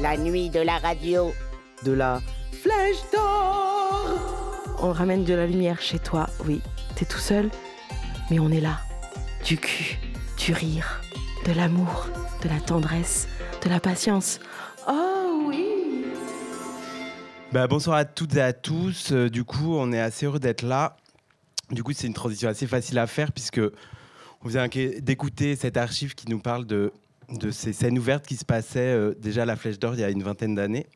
La 0.00 0.16
nuit 0.16 0.50
de 0.50 0.60
la 0.60 0.78
radio. 0.78 1.32
De 1.84 1.92
la 1.92 2.20
flèche 2.50 2.96
d'or 3.12 4.10
On 4.80 4.92
ramène 4.92 5.24
de 5.24 5.34
la 5.34 5.46
lumière 5.46 5.80
chez 5.80 5.98
toi, 5.98 6.28
oui. 6.46 6.60
T'es 6.96 7.04
tout 7.04 7.18
seul, 7.18 7.48
mais 8.30 8.40
on 8.40 8.50
est 8.50 8.60
là. 8.60 8.80
Du 9.44 9.56
cul, 9.56 9.98
du 10.36 10.52
rire, 10.52 11.00
de 11.46 11.52
l'amour, 11.52 12.08
de 12.42 12.48
la 12.48 12.60
tendresse, 12.60 13.28
de 13.64 13.70
la 13.70 13.78
patience. 13.78 14.40
Oh 14.88 15.44
oui 15.46 16.04
Bah, 17.52 17.68
bonsoir 17.68 17.96
à 17.96 18.04
toutes 18.04 18.34
et 18.34 18.42
à 18.42 18.52
tous. 18.52 19.12
Euh, 19.12 19.30
du 19.30 19.44
coup, 19.44 19.76
on 19.76 19.92
est 19.92 20.00
assez 20.00 20.26
heureux 20.26 20.40
d'être 20.40 20.62
là. 20.62 20.96
Du 21.70 21.82
coup, 21.84 21.92
c'est 21.92 22.08
une 22.08 22.14
transition 22.14 22.48
assez 22.48 22.66
facile 22.66 22.98
à 22.98 23.06
faire 23.06 23.30
puisque 23.30 23.60
on 24.42 24.48
vient 24.48 24.66
d'écouter 24.68 25.56
cette 25.56 25.76
archive 25.76 26.14
qui 26.14 26.28
nous 26.28 26.40
parle 26.40 26.66
de, 26.66 26.92
de 27.30 27.50
ces 27.50 27.72
scènes 27.72 27.98
ouvertes 27.98 28.26
qui 28.26 28.36
se 28.36 28.44
passaient 28.44 28.80
euh, 28.80 29.14
déjà 29.18 29.42
à 29.42 29.46
la 29.46 29.56
Flèche 29.56 29.78
d'Or 29.78 29.94
il 29.94 30.00
y 30.00 30.04
a 30.04 30.10
une 30.10 30.22
vingtaine 30.22 30.54
d'années. 30.54 30.86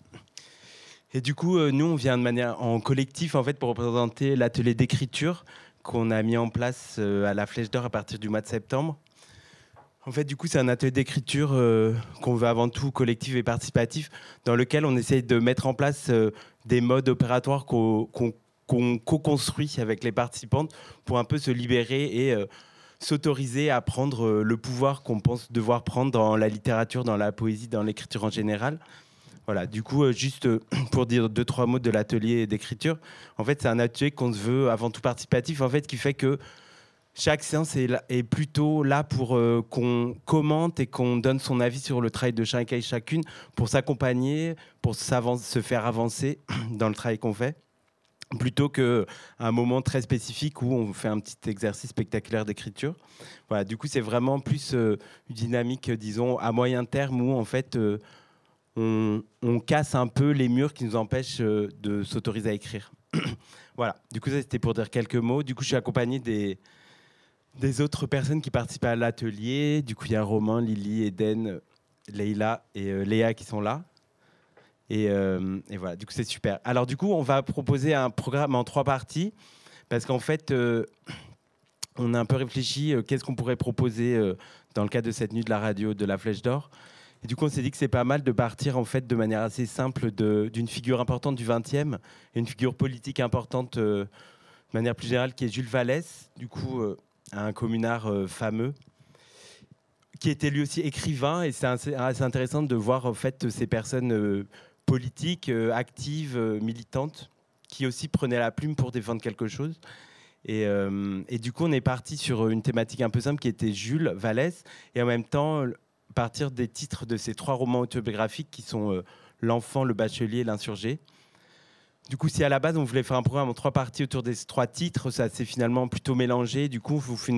Et 1.12 1.20
du 1.20 1.34
coup, 1.34 1.58
euh, 1.58 1.70
nous, 1.70 1.86
on 1.86 1.94
vient 1.94 2.18
de 2.18 2.22
manière 2.22 2.60
en 2.62 2.80
collectif 2.80 3.34
en 3.34 3.42
fait 3.42 3.58
pour 3.58 3.70
représenter 3.70 4.36
l'atelier 4.36 4.74
d'écriture 4.74 5.44
qu'on 5.82 6.10
a 6.10 6.22
mis 6.22 6.36
en 6.36 6.48
place 6.48 6.96
euh, 6.98 7.24
à 7.24 7.34
la 7.34 7.46
Flèche 7.46 7.70
d'Or 7.70 7.84
à 7.84 7.90
partir 7.90 8.18
du 8.18 8.28
mois 8.28 8.40
de 8.40 8.46
septembre. 8.46 8.98
En 10.04 10.10
fait, 10.10 10.24
du 10.24 10.36
coup, 10.36 10.46
c'est 10.46 10.58
un 10.58 10.68
atelier 10.68 10.90
d'écriture 10.90 11.50
qu'on 12.22 12.34
veut 12.34 12.46
avant 12.46 12.70
tout 12.70 12.90
collectif 12.90 13.34
et 13.34 13.42
participatif, 13.42 14.08
dans 14.46 14.56
lequel 14.56 14.86
on 14.86 14.96
essaye 14.96 15.22
de 15.22 15.38
mettre 15.38 15.66
en 15.66 15.74
place 15.74 16.10
des 16.64 16.80
modes 16.80 17.10
opératoires 17.10 17.66
qu'on 17.66 18.08
co-construit 19.04 19.76
avec 19.78 20.04
les 20.04 20.12
participantes 20.12 20.74
pour 21.04 21.18
un 21.18 21.24
peu 21.24 21.36
se 21.36 21.50
libérer 21.50 22.04
et 22.04 22.34
s'autoriser 22.98 23.70
à 23.70 23.80
prendre 23.80 24.26
euh, 24.26 24.42
le 24.42 24.56
pouvoir 24.56 25.02
qu'on 25.02 25.20
pense 25.20 25.52
devoir 25.52 25.84
prendre 25.84 26.10
dans 26.10 26.36
la 26.36 26.48
littérature, 26.48 27.04
dans 27.04 27.16
la 27.16 27.32
poésie, 27.32 27.68
dans 27.68 27.82
l'écriture 27.82 28.24
en 28.24 28.30
général. 28.30 28.78
Voilà, 29.46 29.66
du 29.66 29.82
coup, 29.82 30.04
euh, 30.04 30.12
juste 30.12 30.46
euh, 30.46 30.60
pour 30.92 31.06
dire 31.06 31.28
deux, 31.28 31.44
trois 31.44 31.66
mots 31.66 31.78
de 31.78 31.90
l'atelier 31.90 32.46
d'écriture, 32.46 32.98
en 33.38 33.44
fait, 33.44 33.62
c'est 33.62 33.68
un 33.68 33.78
atelier 33.78 34.10
qu'on 34.10 34.32
se 34.32 34.38
veut 34.38 34.70
avant 34.70 34.90
tout 34.90 35.00
participatif, 35.00 35.60
en 35.60 35.68
fait, 35.68 35.86
qui 35.86 35.96
fait 35.96 36.14
que 36.14 36.38
chaque 37.14 37.42
séance 37.42 37.74
est, 37.74 38.22
plutôt 38.22 38.84
là 38.84 39.02
pour 39.02 39.36
qu'on 39.70 40.14
commente 40.24 40.78
et 40.78 40.86
qu'on 40.86 41.16
donne 41.16 41.40
son 41.40 41.58
avis 41.58 41.80
sur 41.80 42.00
le 42.00 42.12
travail 42.12 42.32
de 42.32 42.44
chacun 42.44 42.76
et 42.76 42.80
chacune, 42.80 43.22
pour 43.56 43.68
s'accompagner, 43.68 44.54
pour 44.82 44.94
se 44.94 45.60
faire 45.60 45.84
avancer 45.84 46.38
dans 46.70 46.88
le 46.88 46.94
travail 46.94 47.18
qu'on 47.18 47.34
fait, 47.34 47.56
plutôt 48.36 48.68
qu'un 48.68 49.06
moment 49.52 49.80
très 49.80 50.02
spécifique 50.02 50.60
où 50.62 50.72
on 50.72 50.92
fait 50.92 51.08
un 51.08 51.18
petit 51.18 51.48
exercice 51.48 51.90
spectaculaire 51.90 52.44
d'écriture. 52.44 52.94
Voilà, 53.48 53.64
du 53.64 53.76
coup, 53.76 53.86
c'est 53.86 54.00
vraiment 54.00 54.38
plus 54.38 54.74
euh, 54.74 54.98
une 55.30 55.34
dynamique, 55.34 55.88
euh, 55.88 55.96
disons, 55.96 56.38
à 56.38 56.52
moyen 56.52 56.84
terme 56.84 57.20
où, 57.20 57.32
en 57.32 57.44
fait, 57.44 57.76
euh, 57.76 57.98
on, 58.76 59.60
casse 59.60 59.94
un 59.94 60.06
peu 60.06 60.30
les 60.30 60.48
murs 60.48 60.74
qui 60.74 60.84
nous 60.84 60.96
empêchent 60.96 61.40
de 61.40 62.02
s'autoriser 62.04 62.50
à 62.50 62.52
écrire. 62.52 62.92
voilà, 63.76 63.96
du 64.12 64.20
coup, 64.20 64.30
ça, 64.30 64.36
c'était 64.36 64.58
pour 64.58 64.74
dire 64.74 64.90
quelques 64.90 65.16
mots. 65.16 65.42
Du 65.42 65.54
coup, 65.54 65.62
je 65.62 65.68
suis 65.68 65.76
accompagné 65.76 66.18
des 66.18 66.58
des 67.58 67.80
autres 67.80 68.06
personnes 68.06 68.40
qui 68.40 68.52
participent 68.52 68.84
à 68.84 68.94
l'atelier. 68.94 69.82
Du 69.82 69.96
coup, 69.96 70.04
il 70.04 70.12
y 70.12 70.16
a 70.16 70.22
Romain, 70.22 70.60
Lily, 70.60 71.06
Eden, 71.06 71.60
Leïla 72.06 72.64
et 72.76 73.04
Léa 73.04 73.34
qui 73.34 73.42
sont 73.42 73.60
là. 73.60 73.84
Et, 74.90 75.08
euh, 75.10 75.60
et 75.68 75.76
voilà, 75.76 75.96
du 75.96 76.06
coup, 76.06 76.12
c'est 76.12 76.24
super. 76.24 76.60
Alors, 76.64 76.86
du 76.86 76.96
coup, 76.96 77.12
on 77.12 77.22
va 77.22 77.42
proposer 77.42 77.94
un 77.94 78.10
programme 78.10 78.54
en 78.54 78.64
trois 78.64 78.84
parties 78.84 79.32
parce 79.88 80.04
qu'en 80.04 80.18
fait, 80.18 80.50
euh, 80.50 80.84
on 81.96 82.14
a 82.14 82.20
un 82.20 82.24
peu 82.24 82.36
réfléchi 82.36 82.94
euh, 82.94 83.02
qu'est-ce 83.02 83.24
qu'on 83.24 83.34
pourrait 83.34 83.56
proposer 83.56 84.16
euh, 84.16 84.34
dans 84.74 84.82
le 84.82 84.88
cadre 84.88 85.06
de 85.06 85.12
cette 85.12 85.32
nuit 85.32 85.44
de 85.44 85.50
la 85.50 85.58
radio 85.58 85.94
de 85.94 86.04
la 86.04 86.18
Flèche 86.18 86.42
d'Or. 86.42 86.70
Et 87.24 87.26
du 87.26 87.36
coup, 87.36 87.46
on 87.46 87.48
s'est 87.48 87.62
dit 87.62 87.70
que 87.70 87.76
c'est 87.76 87.88
pas 87.88 88.04
mal 88.04 88.22
de 88.22 88.32
partir 88.32 88.78
en 88.78 88.84
fait 88.84 89.06
de 89.06 89.16
manière 89.16 89.40
assez 89.40 89.66
simple 89.66 90.12
d'une 90.12 90.68
figure 90.68 91.00
importante 91.00 91.34
du 91.34 91.44
20e 91.44 91.96
et 92.34 92.38
une 92.38 92.46
figure 92.46 92.74
politique 92.74 93.18
importante 93.18 93.76
de 93.76 94.06
manière 94.72 94.94
plus 94.94 95.08
générale 95.08 95.34
qui 95.34 95.44
est 95.44 95.48
Jules 95.48 95.66
Vallès. 95.66 96.30
Du 96.36 96.46
coup, 96.46 96.80
un 97.32 97.52
communard 97.52 98.08
fameux 98.28 98.72
qui 100.20 100.30
était 100.30 100.50
lui 100.50 100.62
aussi 100.62 100.80
écrivain 100.80 101.42
et 101.42 101.50
c'est 101.50 101.66
assez, 101.66 101.94
assez 101.94 102.22
intéressant 102.22 102.62
de 102.62 102.76
voir 102.76 103.04
en 103.06 103.14
fait 103.14 103.48
ces 103.50 103.66
personnes 103.66 104.46
politiques, 104.88 105.50
euh, 105.50 105.70
actives, 105.72 106.38
euh, 106.38 106.58
militantes, 106.60 107.30
qui 107.68 107.86
aussi 107.86 108.08
prenaient 108.08 108.38
la 108.38 108.50
plume 108.50 108.74
pour 108.74 108.90
défendre 108.90 109.20
quelque 109.20 109.46
chose. 109.46 109.78
Et, 110.46 110.64
euh, 110.64 111.22
et 111.28 111.38
du 111.38 111.52
coup, 111.52 111.64
on 111.66 111.72
est 111.72 111.82
parti 111.82 112.16
sur 112.16 112.48
une 112.48 112.62
thématique 112.62 113.02
un 113.02 113.10
peu 113.10 113.20
simple 113.20 113.38
qui 113.38 113.48
était 113.48 113.72
Jules 113.72 114.14
Vallès 114.16 114.64
et 114.94 115.02
en 115.02 115.06
même 115.06 115.24
temps 115.24 115.64
partir 116.14 116.50
des 116.50 116.68
titres 116.68 117.04
de 117.04 117.18
ces 117.18 117.34
trois 117.34 117.54
romans 117.54 117.80
autobiographiques 117.80 118.50
qui 118.50 118.62
sont 118.62 119.02
L'enfant, 119.40 119.84
le 119.84 119.94
bachelier, 119.94 120.42
l'insurgé. 120.42 120.98
Du 122.10 122.16
coup, 122.16 122.28
si 122.28 122.42
à 122.42 122.48
la 122.48 122.58
base 122.58 122.76
on 122.76 122.82
voulait 122.82 123.04
faire 123.04 123.16
un 123.16 123.22
programme 123.22 123.48
en 123.48 123.54
trois 123.54 123.70
parties 123.70 124.02
autour 124.02 124.24
des 124.24 124.34
trois 124.34 124.66
titres, 124.66 125.12
ça 125.12 125.28
s'est 125.28 125.44
finalement 125.44 125.86
plutôt 125.86 126.16
mélangé. 126.16 126.68
Du 126.68 126.80
coup, 126.80 126.94
on 126.94 126.98
vous 126.98 127.16
fait 127.16 127.30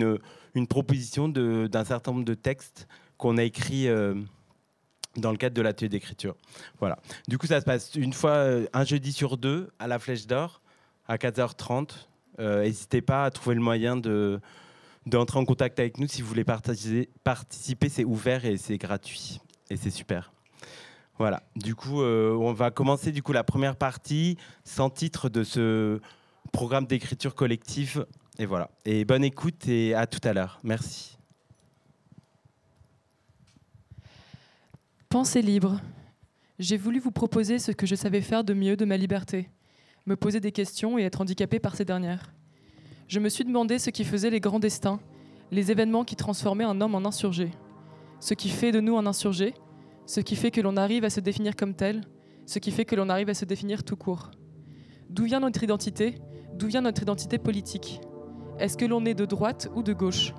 une, 0.55 0.67
proposition 0.67 1.29
d'un 1.29 1.85
certain 1.85 2.13
nombre 2.13 2.25
de 2.25 2.33
textes 2.33 2.89
qu'on 3.19 3.37
a 3.37 3.43
écrits 3.43 3.87
dans 5.17 5.31
le 5.31 5.37
cadre 5.37 5.55
de 5.55 5.63
l'atelier 5.63 5.89
d'écriture. 5.89 6.37
Voilà. 6.79 6.99
Du 7.29 7.39
coup, 7.39 7.47
ça 7.47 7.61
se 7.61 7.65
passe 7.65 7.95
une 7.95 8.13
fois, 8.13 8.31
euh, 8.31 8.67
un 8.73 8.85
jeudi 8.85 9.13
sur 9.13 9.37
deux, 9.37 9.71
à 9.79 9.87
la 9.87 9.99
Flèche 9.99 10.27
d'Or, 10.27 10.61
à 11.09 11.17
4h30. 11.17 11.91
Euh, 12.39 12.63
N'hésitez 12.63 13.03
pas 13.03 13.25
à 13.25 13.31
trouver 13.31 13.55
le 13.55 13.63
moyen 13.63 13.97
de 13.97 14.41
d'entrer 15.07 15.39
en 15.39 15.47
contact 15.47 15.81
avec 15.81 15.99
nous 15.99 16.07
si 16.07 16.21
vous 16.21 16.29
voulez 16.29 16.45
participer. 16.45 17.89
C'est 17.89 18.05
ouvert 18.05 18.45
et 18.45 18.57
c'est 18.59 18.77
gratuit. 18.77 19.41
Et 19.71 19.77
c'est 19.77 19.91
super. 19.91 20.33
Voilà. 21.19 21.43
Du 21.57 21.75
coup, 21.75 22.03
euh, 22.03 22.33
on 22.35 22.53
va 22.53 22.71
commencer 22.71 23.11
du 23.11 23.23
coup 23.23 23.33
la 23.33 23.45
première 23.45 23.77
partie 23.77 24.37
sans 24.65 24.91
titre 24.91 25.29
de 25.29 25.43
ce 25.43 26.01
programme 26.53 26.87
d'écriture 26.87 27.35
collective. 27.35 28.07
Et 28.39 28.47
voilà. 28.47 28.71
Et 28.85 29.05
bonne 29.05 29.25
écoute 29.25 29.69
et 29.69 29.95
à 29.95 30.07
tout 30.07 30.21
à 30.27 30.33
l'heure. 30.33 30.61
Merci. 30.63 31.20
Pensée 35.11 35.43
libre. 35.43 35.81
J'ai 36.61 36.77
voulu 36.77 37.01
vous 37.01 37.11
proposer 37.11 37.59
ce 37.59 37.73
que 37.73 37.85
je 37.85 37.97
savais 37.97 38.21
faire 38.21 38.45
de 38.45 38.55
mieux 38.55 38.77
de 38.77 38.85
ma 38.85 38.97
liberté, 38.97 39.51
me 40.07 40.15
poser 40.15 40.39
des 40.39 40.53
questions 40.53 41.01
et 41.01 41.03
être 41.03 41.21
handicapé 41.21 41.59
par 41.59 41.75
ces 41.75 41.85
dernières. 41.85 42.33
Je 43.09 43.19
me 43.19 43.29
suis 43.29 43.43
demandé 43.43 43.81
ce 43.81 43.91
qui 43.91 44.05
faisait 44.05 44.31
les 44.31 44.39
grands 44.39 44.61
destins, 44.61 45.01
les 45.51 45.73
événements 45.73 46.05
qui 46.05 46.15
transformaient 46.15 46.63
un 46.63 46.81
homme 46.81 46.95
en 46.95 47.05
insurgé. 47.05 47.51
Ce 48.21 48.35
qui 48.35 48.49
fait 48.51 48.71
de 48.71 48.79
nous 48.79 48.97
un 48.99 49.07
insurgé, 49.07 49.53
ce 50.07 50.21
qui 50.21 50.37
fait 50.37 50.53
que 50.53 50.61
l'on 50.61 50.77
arrive 50.77 51.03
à 51.03 51.11
se 51.11 51.19
définir 51.19 51.57
comme 51.57 51.75
tel, 51.75 52.03
ce 52.47 52.61
qui 52.61 52.71
fait 52.71 52.85
que 52.85 52.95
l'on 52.95 53.09
arrive 53.09 53.31
à 53.31 53.35
se 53.35 53.45
définir 53.45 53.83
tout 53.83 53.97
court. 53.97 54.31
D'où 55.09 55.25
vient 55.25 55.41
notre 55.41 55.65
identité? 55.65 56.21
D'où 56.55 56.69
vient 56.69 56.83
notre 56.83 57.03
identité 57.03 57.39
politique? 57.39 58.01
Est-ce 58.61 58.77
que 58.77 58.85
l'on 58.85 59.05
est 59.05 59.15
de 59.15 59.25
droite 59.25 59.71
ou 59.75 59.83
de 59.83 59.93
gauche? 59.93 60.33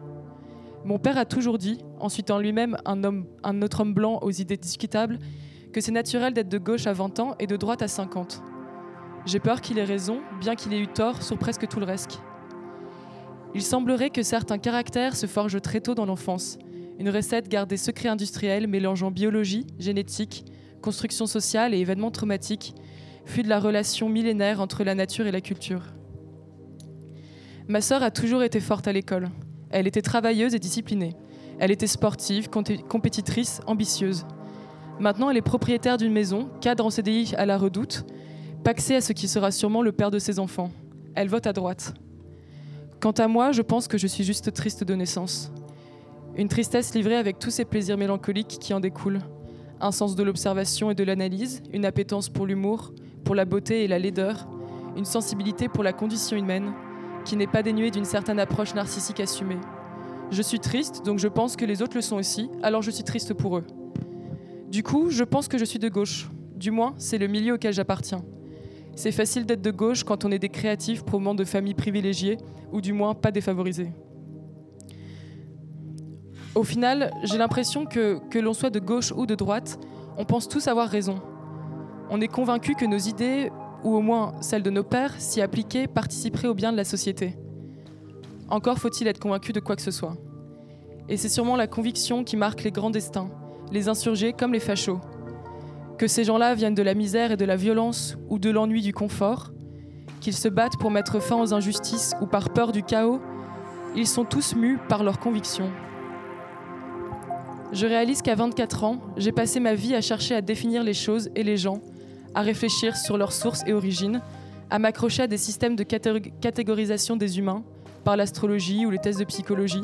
Mon 0.83 0.97
père 0.97 1.17
a 1.17 1.25
toujours 1.25 1.57
dit, 1.57 1.79
en 1.99 2.09
citant 2.09 2.39
lui-même 2.39 2.75
un, 2.85 3.61
autre 3.61 3.81
homme 3.81 3.93
blanc 3.93 4.19
aux 4.21 4.31
idées 4.31 4.57
discutables, 4.57 5.19
que 5.71 5.79
c'est 5.79 5.91
naturel 5.91 6.33
d'être 6.33 6.49
de 6.49 6.57
gauche 6.57 6.87
à 6.87 6.93
20 6.93 7.19
ans 7.19 7.35
et 7.39 7.47
de 7.47 7.55
droite 7.55 7.81
à 7.81 7.87
50. 7.87 8.41
J'ai 9.25 9.39
peur 9.39 9.61
qu'il 9.61 9.77
ait 9.77 9.83
raison, 9.83 10.21
bien 10.39 10.55
qu'il 10.55 10.73
ait 10.73 10.79
eu 10.79 10.87
tort 10.87 11.21
sur 11.21 11.37
presque 11.37 11.67
tout 11.67 11.79
le 11.79 11.85
reste. 11.85 12.19
Il 13.53 13.61
semblerait 13.61 14.09
que 14.09 14.23
certains 14.23 14.57
caractères 14.57 15.15
se 15.15 15.27
forgent 15.27 15.61
très 15.61 15.81
tôt 15.81 15.93
dans 15.93 16.05
l'enfance, 16.05 16.57
une 16.97 17.09
recette 17.09 17.47
gardée 17.47 17.77
secret 17.77 18.09
industriel 18.09 18.67
mélangeant 18.67 19.11
biologie, 19.11 19.67
génétique, 19.77 20.45
construction 20.81 21.27
sociale 21.27 21.73
et 21.73 21.79
événements 21.79 22.11
traumatiques, 22.11 22.73
fut 23.25 23.43
de 23.43 23.49
la 23.49 23.59
relation 23.59 24.09
millénaire 24.09 24.61
entre 24.61 24.83
la 24.83 24.95
nature 24.95 25.27
et 25.27 25.31
la 25.31 25.41
culture. 25.41 25.83
Ma 27.67 27.81
sœur 27.81 28.01
a 28.01 28.11
toujours 28.11 28.41
été 28.43 28.59
forte 28.59 28.87
à 28.87 28.93
l'école. 28.93 29.29
Elle 29.71 29.87
était 29.87 30.01
travailleuse 30.01 30.53
et 30.55 30.59
disciplinée. 30.59 31.15
Elle 31.59 31.71
était 31.71 31.87
sportive, 31.87 32.49
compé- 32.49 32.81
compétitrice, 32.83 33.61
ambitieuse. 33.67 34.25
Maintenant, 34.99 35.29
elle 35.29 35.37
est 35.37 35.41
propriétaire 35.41 35.97
d'une 35.97 36.11
maison, 36.11 36.49
cadre 36.59 36.85
en 36.85 36.89
CDI 36.89 37.33
à 37.37 37.45
la 37.45 37.57
redoute, 37.57 38.05
paxée 38.63 38.95
à 38.95 39.01
ce 39.01 39.13
qui 39.13 39.27
sera 39.27 39.51
sûrement 39.51 39.81
le 39.81 39.91
père 39.91 40.11
de 40.11 40.19
ses 40.19 40.39
enfants. 40.39 40.71
Elle 41.15 41.29
vote 41.29 41.47
à 41.47 41.53
droite. 41.53 41.93
Quant 42.99 43.11
à 43.11 43.27
moi, 43.27 43.51
je 43.51 43.61
pense 43.61 43.87
que 43.87 43.97
je 43.97 44.07
suis 44.07 44.23
juste 44.23 44.53
triste 44.53 44.83
de 44.83 44.93
naissance. 44.93 45.51
Une 46.35 46.47
tristesse 46.47 46.93
livrée 46.93 47.15
avec 47.17 47.39
tous 47.39 47.49
ces 47.49 47.65
plaisirs 47.65 47.97
mélancoliques 47.97 48.57
qui 48.59 48.73
en 48.73 48.79
découlent. 48.79 49.19
Un 49.79 49.91
sens 49.91 50.15
de 50.15 50.23
l'observation 50.23 50.91
et 50.91 50.95
de 50.95 51.03
l'analyse, 51.03 51.63
une 51.73 51.85
appétence 51.85 52.29
pour 52.29 52.45
l'humour, 52.45 52.93
pour 53.23 53.33
la 53.35 53.45
beauté 53.45 53.83
et 53.83 53.87
la 53.87 53.97
laideur, 53.99 54.47
une 54.95 55.05
sensibilité 55.05 55.67
pour 55.67 55.83
la 55.83 55.93
condition 55.93 56.37
humaine, 56.37 56.71
qui 57.25 57.35
n'est 57.35 57.47
pas 57.47 57.63
dénuée 57.63 57.91
d'une 57.91 58.05
certaine 58.05 58.39
approche 58.39 58.73
narcissique 58.73 59.19
assumée. 59.19 59.59
Je 60.31 60.41
suis 60.41 60.59
triste, 60.59 61.05
donc 61.05 61.19
je 61.19 61.27
pense 61.27 61.55
que 61.55 61.65
les 61.65 61.81
autres 61.81 61.95
le 61.95 62.01
sont 62.01 62.15
aussi, 62.15 62.49
alors 62.63 62.81
je 62.81 62.91
suis 62.91 63.03
triste 63.03 63.33
pour 63.33 63.57
eux. 63.57 63.65
Du 64.69 64.83
coup, 64.83 65.09
je 65.09 65.23
pense 65.23 65.47
que 65.47 65.57
je 65.57 65.65
suis 65.65 65.79
de 65.79 65.89
gauche. 65.89 66.29
Du 66.55 66.71
moins, 66.71 66.93
c'est 66.97 67.17
le 67.17 67.27
milieu 67.27 67.55
auquel 67.55 67.73
j'appartiens. 67.73 68.23
C'est 68.95 69.11
facile 69.11 69.45
d'être 69.45 69.61
de 69.61 69.71
gauche 69.71 70.03
quand 70.03 70.25
on 70.25 70.31
est 70.31 70.39
des 70.39 70.49
créatifs 70.49 71.03
provenant 71.03 71.35
de 71.35 71.43
familles 71.43 71.73
privilégiées, 71.73 72.37
ou 72.71 72.81
du 72.81 72.93
moins 72.93 73.13
pas 73.13 73.31
défavorisées. 73.31 73.91
Au 76.55 76.63
final, 76.63 77.11
j'ai 77.23 77.37
l'impression 77.37 77.85
que, 77.85 78.19
que 78.29 78.39
l'on 78.39 78.53
soit 78.53 78.69
de 78.69 78.79
gauche 78.79 79.11
ou 79.11 79.25
de 79.25 79.35
droite, 79.35 79.79
On 80.17 80.25
pense 80.25 80.49
tous 80.49 80.67
avoir 80.67 80.89
raison. 80.89 81.21
On 82.09 82.19
est 82.19 82.27
convaincu 82.27 82.75
que 82.75 82.85
nos 82.85 82.97
idées, 82.97 83.49
ou 83.83 83.95
au 83.95 84.01
moins 84.01 84.33
celles 84.41 84.63
de 84.63 84.69
nos 84.69 84.83
pères, 84.83 85.15
si 85.19 85.41
appliquées, 85.41 85.87
participeraient 85.87 86.47
au 86.47 86.53
bien 86.53 86.71
de 86.71 86.77
la 86.77 86.83
société. 86.83 87.35
Encore 88.49 88.79
faut-il 88.79 89.07
être 89.07 89.19
convaincu 89.19 89.53
de 89.53 89.59
quoi 89.59 89.75
que 89.75 89.81
ce 89.81 89.91
soit. 89.91 90.17
Et 91.09 91.17
c'est 91.17 91.29
sûrement 91.29 91.55
la 91.55 91.67
conviction 91.67 92.23
qui 92.23 92.37
marque 92.37 92.63
les 92.63 92.71
grands 92.71 92.89
destins, 92.89 93.29
les 93.71 93.87
insurgés 93.89 94.33
comme 94.33 94.53
les 94.53 94.59
fachos. 94.59 94.99
Que 95.97 96.07
ces 96.07 96.23
gens-là 96.23 96.55
viennent 96.55 96.75
de 96.75 96.83
la 96.83 96.93
misère 96.93 97.31
et 97.31 97.37
de 97.37 97.45
la 97.45 97.55
violence 97.55 98.17
ou 98.29 98.39
de 98.39 98.49
l'ennui 98.49 98.81
du 98.81 98.93
confort, 98.93 99.51
qu'ils 100.19 100.35
se 100.35 100.47
battent 100.47 100.77
pour 100.79 100.91
mettre 100.91 101.19
fin 101.19 101.41
aux 101.41 101.53
injustices 101.53 102.13
ou 102.21 102.27
par 102.27 102.49
peur 102.49 102.71
du 102.71 102.83
chaos, 102.83 103.19
ils 103.95 104.07
sont 104.07 104.25
tous 104.25 104.55
mus 104.55 104.77
par 104.87 105.03
leurs 105.03 105.19
convictions. 105.19 105.69
Je 107.71 107.87
réalise 107.87 108.21
qu'à 108.21 108.35
24 108.35 108.83
ans, 108.83 108.97
j'ai 109.17 109.31
passé 109.31 109.59
ma 109.59 109.73
vie 109.73 109.95
à 109.95 110.01
chercher 110.01 110.35
à 110.35 110.41
définir 110.41 110.83
les 110.83 110.93
choses 110.93 111.29
et 111.35 111.43
les 111.43 111.57
gens, 111.57 111.79
à 112.35 112.41
réfléchir 112.41 112.95
sur 112.95 113.17
leurs 113.17 113.33
sources 113.33 113.63
et 113.67 113.73
origines, 113.73 114.21
à 114.69 114.79
m'accrocher 114.79 115.23
à 115.23 115.27
des 115.27 115.37
systèmes 115.37 115.75
de 115.75 115.83
catégorisation 115.83 117.15
des 117.15 117.39
humains, 117.39 117.63
par 118.03 118.17
l'astrologie 118.17 118.85
ou 118.85 118.89
les 118.89 118.97
tests 118.97 119.19
de 119.19 119.25
psychologie, 119.25 119.83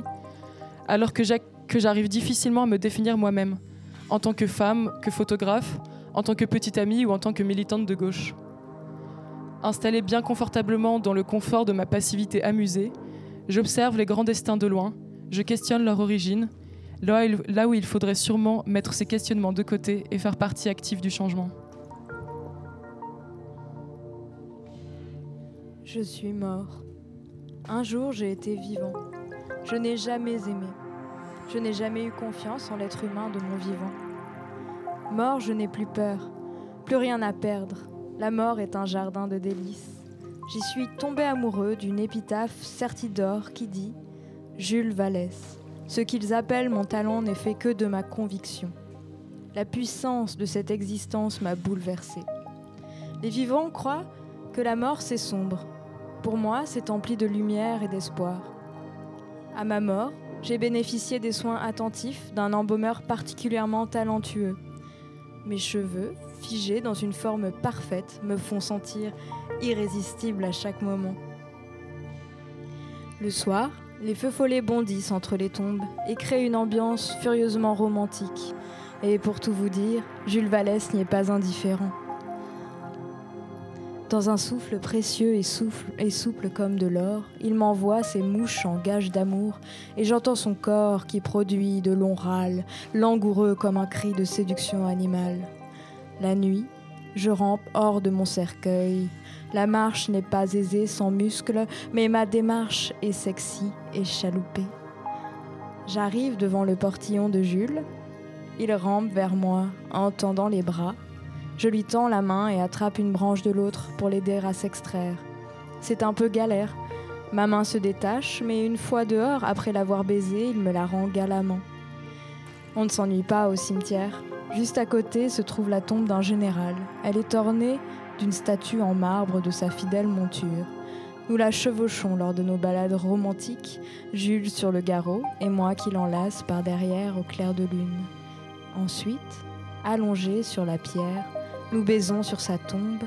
alors 0.88 1.14
que 1.14 1.24
j'arrive 1.24 2.08
difficilement 2.08 2.64
à 2.64 2.66
me 2.66 2.78
définir 2.78 3.18
moi-même, 3.18 3.58
en 4.10 4.20
tant 4.20 4.34
que 4.34 4.48
femme, 4.48 4.92
que 5.02 5.12
photographe, 5.12 5.78
en 6.14 6.24
tant 6.24 6.34
que 6.34 6.46
petite 6.46 6.78
amie 6.78 7.06
ou 7.06 7.12
en 7.12 7.20
tant 7.20 7.34
que 7.34 7.44
militante 7.44 7.86
de 7.86 7.94
gauche. 7.94 8.34
Installée 9.62 10.02
bien 10.02 10.22
confortablement 10.22 11.00
dans 11.00 11.14
le 11.14 11.24
confort 11.24 11.66
de 11.66 11.74
ma 11.74 11.86
passivité 11.86 12.44
amusée, 12.44 12.92
j'observe 13.50 13.98
les 13.98 14.06
grands 14.06 14.24
destins 14.24 14.58
de 14.58 14.68
loin, 14.68 14.94
je 15.30 15.42
questionne 15.42 15.84
leur 15.84 16.00
origine, 16.00 16.50
là 17.02 17.68
où 17.68 17.74
il 17.74 17.86
faudrait 17.86 18.16
sûrement 18.16 18.64
mettre 18.66 18.94
ces 18.94 19.06
questionnements 19.06 19.54
de 19.54 19.64
côté 19.64 20.06
et 20.10 20.18
faire 20.18 20.38
partie 20.38 20.70
active 20.70 21.02
du 21.02 21.10
changement. 21.10 21.50
Je 25.88 26.02
suis 26.02 26.34
mort. 26.34 26.84
Un 27.70 27.82
jour, 27.82 28.12
j'ai 28.12 28.30
été 28.30 28.58
vivant. 28.58 28.92
Je 29.64 29.78
n'ai 29.78 29.96
jamais 29.96 30.34
aimé. 30.34 30.68
Je 31.48 31.60
n'ai 31.60 31.72
jamais 31.72 32.04
eu 32.04 32.12
confiance 32.12 32.70
en 32.72 32.76
l'être 32.76 33.06
humain 33.06 33.30
de 33.30 33.40
mon 33.40 33.56
vivant. 33.56 33.94
Mort, 35.14 35.40
je 35.40 35.54
n'ai 35.54 35.70
plus 35.70 35.86
peur. 35.86 36.30
Plus 36.84 36.98
rien 36.98 37.22
à 37.22 37.32
perdre. 37.32 37.88
La 38.20 38.32
mort 38.32 38.60
est 38.60 38.76
un 38.76 38.84
jardin 38.84 39.30
de 39.30 39.38
délices. 39.38 40.04
J'y 40.52 40.60
suis 40.60 40.90
tombé 41.00 41.24
amoureux 41.24 41.78
d'une 41.78 42.00
épitaphe 42.00 42.62
sertie 42.62 43.08
d'or 43.08 43.54
qui 43.54 43.70
dit 43.70 43.94
Jules 44.58 44.94
Vallès. 44.94 45.58
Ce 45.88 46.02
qu'ils 46.02 46.34
appellent 46.34 46.70
mon 46.70 46.84
talent 46.84 47.22
n'est 47.22 47.34
fait 47.34 47.56
que 47.56 47.70
de 47.70 47.86
ma 47.86 48.04
conviction. 48.04 48.74
La 49.56 49.64
puissance 49.64 50.36
de 50.36 50.46
cette 50.46 50.70
existence 50.70 51.40
m'a 51.40 51.56
bouleversé. 51.56 52.20
Les 53.24 53.30
vivants 53.30 53.70
croient 53.70 54.04
que 54.52 54.60
la 54.60 54.76
mort 54.76 55.02
c'est 55.02 55.16
sombre, 55.16 55.66
pour 56.24 56.38
moi, 56.38 56.64
c'est 56.66 56.90
empli 56.90 57.18
de 57.18 57.26
lumière 57.26 57.84
et 57.84 57.88
d'espoir. 57.88 58.42
À 59.56 59.64
ma 59.64 59.80
mort, 59.80 60.12
j'ai 60.42 60.58
bénéficié 60.58 61.20
des 61.20 61.32
soins 61.32 61.58
attentifs 61.58 62.34
d'un 62.34 62.54
embaumeur 62.54 63.02
particulièrement 63.02 63.88
talentueux. 63.88 64.56
Mes 65.46 65.58
cheveux, 65.58 66.14
figés 66.42 66.82
dans 66.82 66.94
une 66.94 67.14
forme 67.14 67.52
parfaite, 67.52 68.20
me 68.24 68.38
font 68.38 68.60
sentir 68.60 69.14
irrésistible 69.62 70.44
à 70.44 70.52
chaque 70.52 70.82
moment. 70.82 71.16
Le 73.20 73.32
soir, 73.32 73.72
les 74.02 74.14
feux 74.14 74.30
follets 74.30 74.62
bondissent 74.62 75.12
entre 75.12 75.38
les 75.38 75.50
tombes 75.50 75.82
et 76.08 76.16
créent 76.16 76.46
une 76.46 76.56
ambiance 76.56 77.16
furieusement 77.22 77.74
romantique. 77.74 78.54
Et 79.02 79.18
pour 79.18 79.40
tout 79.40 79.54
vous 79.54 79.70
dire, 79.70 80.04
Jules 80.28 80.50
Vallès 80.50 80.94
n'y 80.94 81.02
est 81.02 81.06
pas 81.06 81.32
indifférent. 81.32 81.92
Dans 84.10 84.30
un 84.30 84.38
souffle 84.38 84.80
précieux 84.80 85.36
et, 85.36 85.44
souple 86.10 86.50
comme 86.50 86.80
de 86.80 86.88
l'or, 86.88 87.24
il 87.42 87.54
m'envoie 87.56 88.04
ses 88.04 88.22
mouches 88.22 88.66
en 88.66 88.78
gage 88.78 89.12
d'amour, 89.12 89.60
et 89.98 90.06
j'entends 90.06 90.36
son 90.36 90.54
corps 90.54 91.08
qui 91.08 91.20
produit 91.20 91.82
de 91.82 91.92
longs 91.92 92.16
râles, 92.16 92.64
langoureux 92.94 93.54
comme 93.54 93.76
un 93.76 93.86
cri 93.86 94.14
de 94.14 94.24
séduction 94.24 94.88
animale. 94.88 95.40
La 96.22 96.36
nuit, 96.36 96.66
je 97.16 97.30
rampe 97.30 97.60
hors 97.74 98.00
de 98.00 98.10
mon 98.10 98.24
cercueil. 98.24 99.10
La 99.54 99.68
marche 99.68 100.08
n'est 100.08 100.22
pas 100.22 100.54
aisée 100.54 100.88
sans 100.88 101.12
muscles, 101.12 101.66
mais 101.92 102.08
ma 102.08 102.26
démarche 102.26 102.94
est 103.02 103.12
sexy 103.12 103.72
et 103.94 104.06
chaloupée. 104.06 104.68
J'arrive 105.86 106.38
devant 106.38 106.64
le 106.64 106.78
portillon 106.78 107.28
de 107.28 107.42
Jules. 107.42 107.84
Il 108.58 108.74
rampe 108.74 109.12
vers 109.12 109.36
moi 109.36 109.66
en 109.92 110.12
tendant 110.12 110.48
les 110.48 110.62
bras 110.62 110.96
je 111.58 111.70
lui 111.70 111.84
tends 111.84 112.08
la 112.08 112.22
main 112.22 112.50
et 112.50 112.62
attrape 112.62 113.00
une 113.00 113.12
branche 113.12 113.42
de 113.42 113.52
l'autre 113.52 113.90
pour 113.98 114.10
l'aider 114.10 114.40
à 114.46 114.54
s'extraire. 114.54 115.16
C'est 115.82 116.04
un 116.04 116.14
peu 116.14 116.28
galère. 116.28 116.76
Ma 117.34 117.48
main 117.48 117.64
se 117.64 117.78
détache, 117.78 118.44
mais 118.46 118.66
une 118.66 118.78
fois 118.78 119.06
dehors, 119.06 119.44
après 119.44 119.74
l'avoir 119.74 120.04
baisée, 120.04 120.50
il 120.50 120.60
me 120.60 120.72
la 120.72 120.86
rend 120.86 121.08
galamment. 121.08 121.60
On 122.76 122.86
ne 122.86 122.90
s'ennuie 122.90 123.24
pas 123.24 123.50
au 123.50 123.56
cimetière. 123.56 124.22
Juste 124.56 124.78
à 124.78 124.86
côté 124.86 125.30
se 125.30 125.42
trouve 125.42 125.70
la 125.70 125.82
tombe 125.82 126.06
d'un 126.06 126.22
général. 126.22 126.76
Elle 127.04 127.18
est 127.18 127.34
ornée 127.34 127.80
d'une 128.20 128.32
statue 128.32 128.82
en 128.82 128.94
marbre 128.94 129.42
de 129.42 129.52
sa 129.52 129.70
fidèle 129.70 130.08
monture. 130.08 130.66
Nous 131.30 131.38
la 131.38 131.52
chevauchons 131.52 132.16
lors 132.16 132.34
de 132.34 132.44
nos 132.44 132.56
balades 132.56 132.94
romantiques, 132.94 133.82
Jules 134.14 134.50
sur 134.50 134.72
le 134.72 134.80
garrot 134.80 135.24
et 135.42 135.50
moi 135.50 135.76
qui 135.76 135.90
l'enlace 135.90 136.44
par 136.44 136.64
derrière 136.64 137.18
au 137.18 137.24
clair 137.24 137.54
de 137.54 137.64
lune. 137.64 138.00
Ensuite, 138.78 139.18
allongé 139.84 140.44
sur 140.44 140.64
la 140.64 140.78
pierre, 140.78 141.26
nous 141.72 141.84
baisons 141.84 142.24
sur 142.24 142.40
sa 142.40 142.58
tombe. 142.58 143.04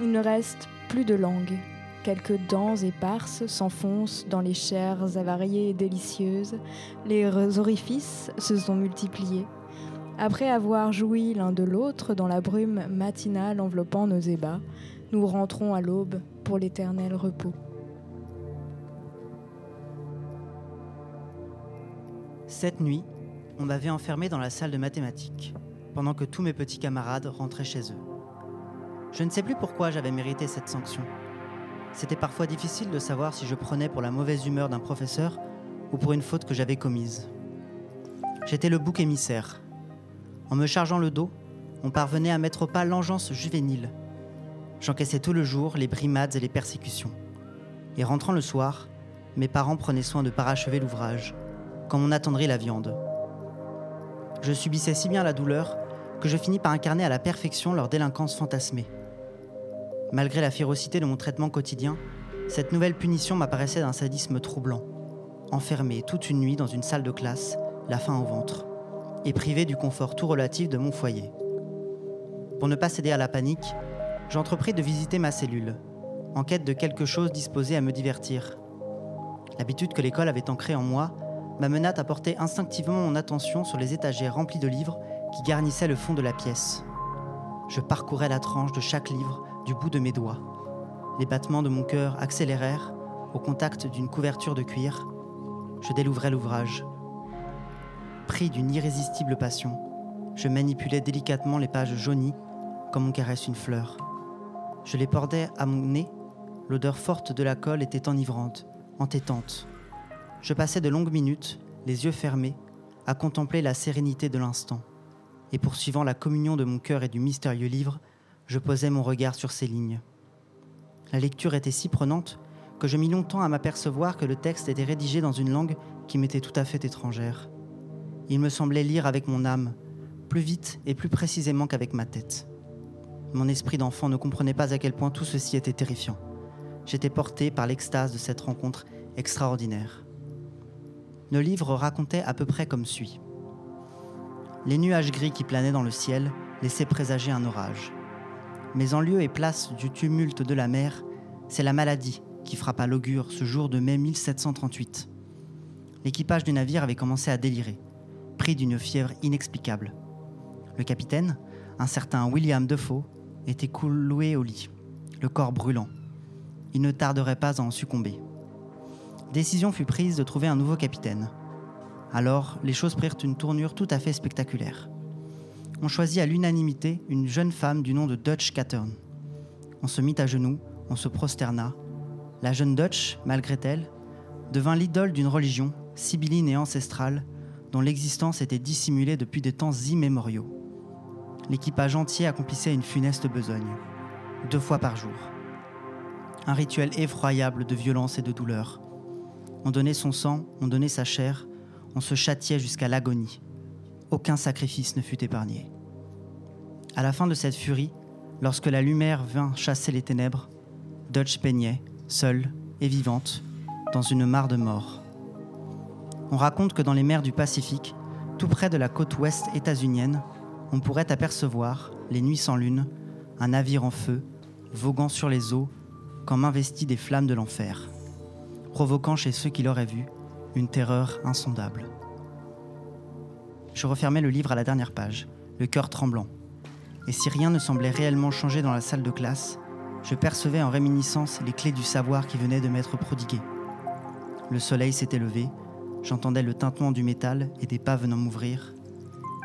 Il 0.00 0.10
ne 0.10 0.18
reste 0.18 0.68
plus 0.88 1.04
de 1.04 1.14
langue. 1.14 1.58
Quelques 2.02 2.38
dents 2.48 2.74
éparses 2.74 3.46
s'enfoncent 3.46 4.26
dans 4.28 4.40
les 4.40 4.54
chairs 4.54 5.16
avariées 5.16 5.70
et 5.70 5.74
délicieuses. 5.74 6.56
Les 7.06 7.26
orifices 7.58 8.32
se 8.38 8.56
sont 8.56 8.74
multipliés. 8.74 9.46
Après 10.18 10.50
avoir 10.50 10.92
joui 10.92 11.34
l'un 11.34 11.52
de 11.52 11.62
l'autre 11.62 12.14
dans 12.14 12.26
la 12.26 12.40
brume 12.40 12.86
matinale 12.90 13.60
enveloppant 13.60 14.06
nos 14.06 14.18
ébats, 14.18 14.60
nous 15.12 15.26
rentrons 15.26 15.74
à 15.74 15.80
l'aube 15.80 16.20
pour 16.42 16.58
l'éternel 16.58 17.14
repos. 17.14 17.52
Cette 22.46 22.80
nuit, 22.80 23.04
on 23.58 23.64
m'avait 23.64 23.90
enfermé 23.90 24.28
dans 24.28 24.38
la 24.38 24.50
salle 24.50 24.72
de 24.72 24.76
mathématiques 24.76 25.54
pendant 25.94 26.14
que 26.14 26.24
tous 26.24 26.42
mes 26.42 26.52
petits 26.52 26.78
camarades 26.78 27.26
rentraient 27.26 27.64
chez 27.64 27.92
eux. 27.92 27.98
Je 29.12 29.24
ne 29.24 29.30
sais 29.30 29.42
plus 29.42 29.54
pourquoi 29.54 29.90
j'avais 29.90 30.10
mérité 30.10 30.46
cette 30.46 30.68
sanction. 30.68 31.02
C'était 31.92 32.16
parfois 32.16 32.46
difficile 32.46 32.90
de 32.90 32.98
savoir 32.98 33.34
si 33.34 33.46
je 33.46 33.54
prenais 33.54 33.88
pour 33.88 34.00
la 34.00 34.10
mauvaise 34.10 34.46
humeur 34.46 34.68
d'un 34.68 34.78
professeur 34.78 35.38
ou 35.92 35.98
pour 35.98 36.12
une 36.12 36.22
faute 36.22 36.46
que 36.46 36.54
j'avais 36.54 36.76
commise. 36.76 37.28
J'étais 38.46 38.70
le 38.70 38.78
bouc 38.78 39.00
émissaire. 39.00 39.60
En 40.50 40.56
me 40.56 40.66
chargeant 40.66 40.98
le 40.98 41.10
dos, 41.10 41.30
on 41.84 41.90
parvenait 41.90 42.30
à 42.30 42.38
mettre 42.38 42.62
au 42.62 42.66
pas 42.66 42.84
l'engeance 42.84 43.32
juvénile. 43.32 43.90
J'encaissais 44.80 45.20
tout 45.20 45.32
le 45.32 45.44
jour 45.44 45.76
les 45.76 45.88
brimades 45.88 46.34
et 46.34 46.40
les 46.40 46.48
persécutions. 46.48 47.12
Et 47.98 48.04
rentrant 48.04 48.32
le 48.32 48.40
soir, 48.40 48.88
mes 49.36 49.48
parents 49.48 49.76
prenaient 49.76 50.02
soin 50.02 50.22
de 50.22 50.30
parachever 50.30 50.80
l'ouvrage, 50.80 51.34
comme 51.88 52.02
on 52.02 52.12
attendrait 52.12 52.46
la 52.46 52.56
viande. 52.56 52.96
Je 54.42 54.52
subissais 54.52 54.94
si 54.94 55.08
bien 55.08 55.22
la 55.22 55.32
douleur 55.32 55.76
que 56.20 56.28
je 56.28 56.36
finis 56.36 56.58
par 56.58 56.72
incarner 56.72 57.04
à 57.04 57.08
la 57.08 57.20
perfection 57.20 57.72
leur 57.74 57.88
délinquance 57.88 58.34
fantasmée. 58.34 58.86
Malgré 60.10 60.40
la 60.40 60.50
férocité 60.50 60.98
de 60.98 61.06
mon 61.06 61.16
traitement 61.16 61.48
quotidien, 61.48 61.96
cette 62.48 62.72
nouvelle 62.72 62.94
punition 62.94 63.36
m'apparaissait 63.36 63.80
d'un 63.80 63.92
sadisme 63.92 64.40
troublant. 64.40 64.82
Enfermé 65.52 66.02
toute 66.02 66.28
une 66.28 66.40
nuit 66.40 66.56
dans 66.56 66.66
une 66.66 66.82
salle 66.82 67.04
de 67.04 67.12
classe, 67.12 67.56
la 67.88 67.98
faim 67.98 68.18
au 68.18 68.24
ventre, 68.24 68.66
et 69.24 69.32
privé 69.32 69.64
du 69.64 69.76
confort 69.76 70.16
tout 70.16 70.26
relatif 70.26 70.68
de 70.68 70.78
mon 70.78 70.90
foyer. 70.90 71.30
Pour 72.58 72.68
ne 72.68 72.74
pas 72.74 72.88
céder 72.88 73.12
à 73.12 73.16
la 73.16 73.28
panique, 73.28 73.74
j'entrepris 74.28 74.74
de 74.74 74.82
visiter 74.82 75.20
ma 75.20 75.30
cellule, 75.30 75.76
en 76.34 76.42
quête 76.42 76.64
de 76.64 76.72
quelque 76.72 77.04
chose 77.04 77.30
disposé 77.30 77.76
à 77.76 77.80
me 77.80 77.92
divertir. 77.92 78.58
L'habitude 79.58 79.92
que 79.92 80.02
l'école 80.02 80.28
avait 80.28 80.50
ancrée 80.50 80.74
en 80.74 80.82
moi 80.82 81.14
m'amena 81.60 81.92
à 81.96 82.04
porter 82.04 82.36
instinctivement 82.38 82.94
mon 82.94 83.14
attention 83.14 83.64
sur 83.64 83.78
les 83.78 83.94
étagères 83.94 84.34
remplies 84.34 84.58
de 84.58 84.68
livres 84.68 84.98
qui 85.34 85.42
garnissait 85.42 85.88
le 85.88 85.96
fond 85.96 86.14
de 86.14 86.22
la 86.22 86.32
pièce. 86.32 86.84
Je 87.68 87.80
parcourais 87.80 88.28
la 88.28 88.38
tranche 88.38 88.72
de 88.72 88.80
chaque 88.80 89.10
livre 89.10 89.44
du 89.64 89.74
bout 89.74 89.90
de 89.90 89.98
mes 89.98 90.12
doigts. 90.12 90.38
Les 91.18 91.26
battements 91.26 91.62
de 91.62 91.68
mon 91.68 91.82
cœur 91.82 92.16
accélérèrent 92.20 92.92
au 93.34 93.38
contact 93.38 93.86
d'une 93.86 94.08
couverture 94.08 94.54
de 94.54 94.62
cuir. 94.62 95.06
Je 95.80 95.92
délouvrais 95.92 96.30
l'ouvrage. 96.30 96.84
Pris 98.26 98.50
d'une 98.50 98.72
irrésistible 98.72 99.36
passion, 99.36 99.78
je 100.34 100.48
manipulais 100.48 101.00
délicatement 101.00 101.58
les 101.58 101.68
pages 101.68 101.94
jaunies 101.94 102.34
comme 102.92 103.08
on 103.08 103.12
caresse 103.12 103.46
une 103.46 103.54
fleur. 103.54 103.96
Je 104.84 104.96
les 104.96 105.06
portais 105.06 105.48
à 105.56 105.66
mon 105.66 105.86
nez. 105.86 106.08
L'odeur 106.68 106.96
forte 106.96 107.32
de 107.32 107.42
la 107.42 107.54
colle 107.54 107.82
était 107.82 108.08
enivrante, 108.08 108.66
entêtante. 108.98 109.66
Je 110.42 110.54
passais 110.54 110.80
de 110.80 110.88
longues 110.88 111.12
minutes, 111.12 111.60
les 111.86 112.04
yeux 112.04 112.12
fermés, 112.12 112.54
à 113.06 113.14
contempler 113.14 113.62
la 113.62 113.74
sérénité 113.74 114.28
de 114.28 114.38
l'instant 114.38 114.82
et 115.52 115.58
poursuivant 115.58 116.02
la 116.02 116.14
communion 116.14 116.56
de 116.56 116.64
mon 116.64 116.78
cœur 116.78 117.02
et 117.02 117.08
du 117.08 117.20
mystérieux 117.20 117.68
livre, 117.68 118.00
je 118.46 118.58
posais 118.58 118.90
mon 118.90 119.02
regard 119.02 119.34
sur 119.34 119.52
ces 119.52 119.66
lignes. 119.66 120.00
La 121.12 121.20
lecture 121.20 121.54
était 121.54 121.70
si 121.70 121.88
prenante 121.88 122.40
que 122.80 122.88
je 122.88 122.96
mis 122.96 123.08
longtemps 123.08 123.42
à 123.42 123.48
m'apercevoir 123.48 124.16
que 124.16 124.24
le 124.24 124.34
texte 124.34 124.68
était 124.68 124.82
rédigé 124.82 125.20
dans 125.20 125.32
une 125.32 125.50
langue 125.50 125.76
qui 126.08 126.18
m'était 126.18 126.40
tout 126.40 126.52
à 126.56 126.64
fait 126.64 126.84
étrangère. 126.84 127.50
Il 128.28 128.40
me 128.40 128.48
semblait 128.48 128.82
lire 128.82 129.06
avec 129.06 129.28
mon 129.28 129.44
âme, 129.44 129.74
plus 130.28 130.40
vite 130.40 130.80
et 130.86 130.94
plus 130.94 131.10
précisément 131.10 131.66
qu'avec 131.66 131.92
ma 131.92 132.06
tête. 132.06 132.48
Mon 133.34 133.48
esprit 133.48 133.78
d'enfant 133.78 134.08
ne 134.08 134.16
comprenait 134.16 134.54
pas 134.54 134.72
à 134.72 134.78
quel 134.78 134.94
point 134.94 135.10
tout 135.10 135.24
ceci 135.24 135.56
était 135.56 135.72
terrifiant. 135.72 136.18
J'étais 136.86 137.10
porté 137.10 137.50
par 137.50 137.66
l'extase 137.66 138.12
de 138.12 138.18
cette 138.18 138.40
rencontre 138.40 138.86
extraordinaire. 139.16 140.04
Le 141.32 141.40
livre 141.40 141.74
racontait 141.74 142.22
à 142.24 142.34
peu 142.34 142.44
près 142.44 142.66
comme 142.66 142.84
suit. 142.84 143.18
Les 144.66 144.76
nuages 144.76 145.10
gris 145.10 145.30
qui 145.30 145.44
planaient 145.44 145.72
dans 145.72 145.82
le 145.82 145.90
ciel 145.90 146.30
laissaient 146.60 146.84
présager 146.84 147.32
un 147.32 147.46
orage. 147.46 147.90
Mais 148.74 148.92
en 148.92 149.00
lieu 149.00 149.22
et 149.22 149.30
place 149.30 149.72
du 149.78 149.88
tumulte 149.88 150.42
de 150.42 150.52
la 150.52 150.68
mer, 150.68 151.02
c'est 151.48 151.62
la 151.62 151.72
maladie 151.72 152.20
qui 152.44 152.54
frappa 152.54 152.86
l'augure 152.86 153.32
ce 153.32 153.46
jour 153.46 153.70
de 153.70 153.78
mai 153.78 153.96
1738. 153.96 155.08
L'équipage 156.04 156.44
du 156.44 156.52
navire 156.52 156.82
avait 156.82 156.96
commencé 156.96 157.30
à 157.30 157.38
délirer, 157.38 157.80
pris 158.36 158.54
d'une 158.54 158.78
fièvre 158.78 159.12
inexplicable. 159.22 159.94
Le 160.76 160.84
capitaine, 160.84 161.38
un 161.78 161.86
certain 161.86 162.26
William 162.30 162.66
Defoe, 162.66 163.04
était 163.46 163.68
cloué 163.68 164.36
au 164.36 164.42
lit, 164.42 164.68
le 165.22 165.30
corps 165.30 165.52
brûlant. 165.52 165.88
Il 166.74 166.82
ne 166.82 166.90
tarderait 166.90 167.36
pas 167.36 167.58
à 167.58 167.64
en 167.64 167.70
succomber. 167.70 168.20
Décision 169.32 169.72
fut 169.72 169.86
prise 169.86 170.16
de 170.16 170.22
trouver 170.24 170.46
un 170.46 170.56
nouveau 170.56 170.76
capitaine. 170.76 171.30
Alors, 172.12 172.58
les 172.62 172.74
choses 172.74 172.94
prirent 172.94 173.16
une 173.24 173.36
tournure 173.36 173.74
tout 173.74 173.88
à 173.90 173.98
fait 173.98 174.12
spectaculaire. 174.12 174.90
On 175.80 175.88
choisit 175.88 176.20
à 176.20 176.26
l'unanimité 176.26 177.00
une 177.08 177.26
jeune 177.26 177.50
femme 177.50 177.82
du 177.82 177.94
nom 177.94 178.06
de 178.06 178.14
Dutch 178.14 178.52
Cattern. 178.52 178.92
On 179.82 179.86
se 179.86 180.02
mit 180.02 180.14
à 180.18 180.26
genoux, 180.26 180.60
on 180.90 180.96
se 180.96 181.08
prosterna. 181.08 181.72
La 182.42 182.52
jeune 182.52 182.74
Dutch, 182.74 183.18
malgré 183.24 183.58
elle, 183.62 183.90
devint 184.52 184.76
l'idole 184.76 185.12
d'une 185.12 185.26
religion, 185.26 185.72
sibylline 185.94 186.48
et 186.48 186.56
ancestrale, 186.58 187.24
dont 187.70 187.80
l'existence 187.80 188.42
était 188.42 188.58
dissimulée 188.58 189.16
depuis 189.16 189.40
des 189.40 189.52
temps 189.52 189.72
immémoriaux. 189.72 190.46
L'équipage 191.48 191.96
entier 191.96 192.26
accomplissait 192.26 192.74
une 192.74 192.82
funeste 192.82 193.26
besogne, 193.26 193.76
deux 194.50 194.60
fois 194.60 194.78
par 194.78 194.96
jour. 194.96 195.10
Un 196.46 196.52
rituel 196.52 196.90
effroyable 196.98 197.64
de 197.64 197.74
violence 197.74 198.18
et 198.18 198.22
de 198.22 198.32
douleur. 198.32 198.82
On 199.64 199.70
donnait 199.70 199.94
son 199.94 200.12
sang, 200.12 200.44
on 200.60 200.66
donnait 200.66 200.88
sa 200.88 201.04
chair, 201.04 201.46
on 201.94 202.00
se 202.00 202.14
châtiait 202.14 202.58
jusqu'à 202.58 202.88
l'agonie. 202.88 203.40
Aucun 204.10 204.36
sacrifice 204.36 204.96
ne 204.96 205.02
fut 205.02 205.22
épargné. 205.22 205.70
À 206.96 207.02
la 207.02 207.12
fin 207.12 207.26
de 207.26 207.34
cette 207.34 207.54
furie, 207.54 207.92
lorsque 208.40 208.66
la 208.66 208.82
lumière 208.82 209.24
vint 209.24 209.54
chasser 209.54 209.92
les 209.92 210.02
ténèbres, 210.02 210.50
Dutch 211.10 211.38
peignait, 211.38 211.82
seule 212.08 212.52
et 212.80 212.88
vivante, 212.88 213.42
dans 213.92 214.02
une 214.02 214.26
mare 214.26 214.48
de 214.48 214.56
mort. 214.56 215.02
On 216.30 216.36
raconte 216.36 216.72
que 216.72 216.82
dans 216.82 216.94
les 216.94 217.02
mers 217.02 217.22
du 217.22 217.32
Pacifique, 217.32 217.94
tout 218.38 218.48
près 218.48 218.70
de 218.70 218.76
la 218.76 218.88
côte 218.88 219.18
ouest 219.18 219.46
états-unienne, 219.54 220.22
on 220.72 220.80
pourrait 220.80 221.12
apercevoir, 221.12 221.92
les 222.10 222.22
nuits 222.22 222.36
sans 222.36 222.56
lune, 222.56 222.86
un 223.38 223.48
navire 223.48 223.84
en 223.84 223.90
feu, 223.90 224.22
voguant 224.72 225.08
sur 225.08 225.28
les 225.28 225.52
eaux, 225.52 225.68
comme 226.26 226.44
investi 226.44 226.86
des 226.86 226.96
flammes 226.96 227.26
de 227.26 227.34
l'enfer, 227.34 227.88
provoquant 228.72 229.16
chez 229.16 229.32
ceux 229.32 229.50
qui 229.50 229.62
l'auraient 229.62 229.86
vu 229.86 230.06
une 230.54 230.68
terreur 230.68 231.20
insondable. 231.24 231.84
Je 233.74 233.86
refermais 233.86 234.20
le 234.20 234.30
livre 234.30 234.52
à 234.52 234.54
la 234.54 234.64
dernière 234.64 234.92
page, 234.92 235.28
le 235.58 235.66
cœur 235.66 235.88
tremblant. 235.88 236.26
Et 237.08 237.12
si 237.12 237.28
rien 237.28 237.50
ne 237.50 237.58
semblait 237.58 237.90
réellement 237.90 238.30
changer 238.30 238.62
dans 238.62 238.72
la 238.72 238.80
salle 238.80 239.02
de 239.02 239.10
classe, 239.10 239.58
je 240.02 240.14
percevais 240.14 240.62
en 240.62 240.70
réminiscence 240.70 241.40
les 241.44 241.52
clés 241.52 241.72
du 241.72 241.82
savoir 241.82 242.26
qui 242.26 242.36
venaient 242.36 242.60
de 242.60 242.68
m'être 242.68 242.96
prodiguées. 242.96 243.40
Le 244.50 244.58
soleil 244.58 244.92
s'était 244.92 245.18
levé, 245.18 245.48
j'entendais 246.02 246.42
le 246.42 246.54
tintement 246.54 246.92
du 246.92 247.02
métal 247.02 247.50
et 247.60 247.66
des 247.66 247.78
pas 247.78 247.96
venant 247.96 248.16
m'ouvrir, 248.16 248.74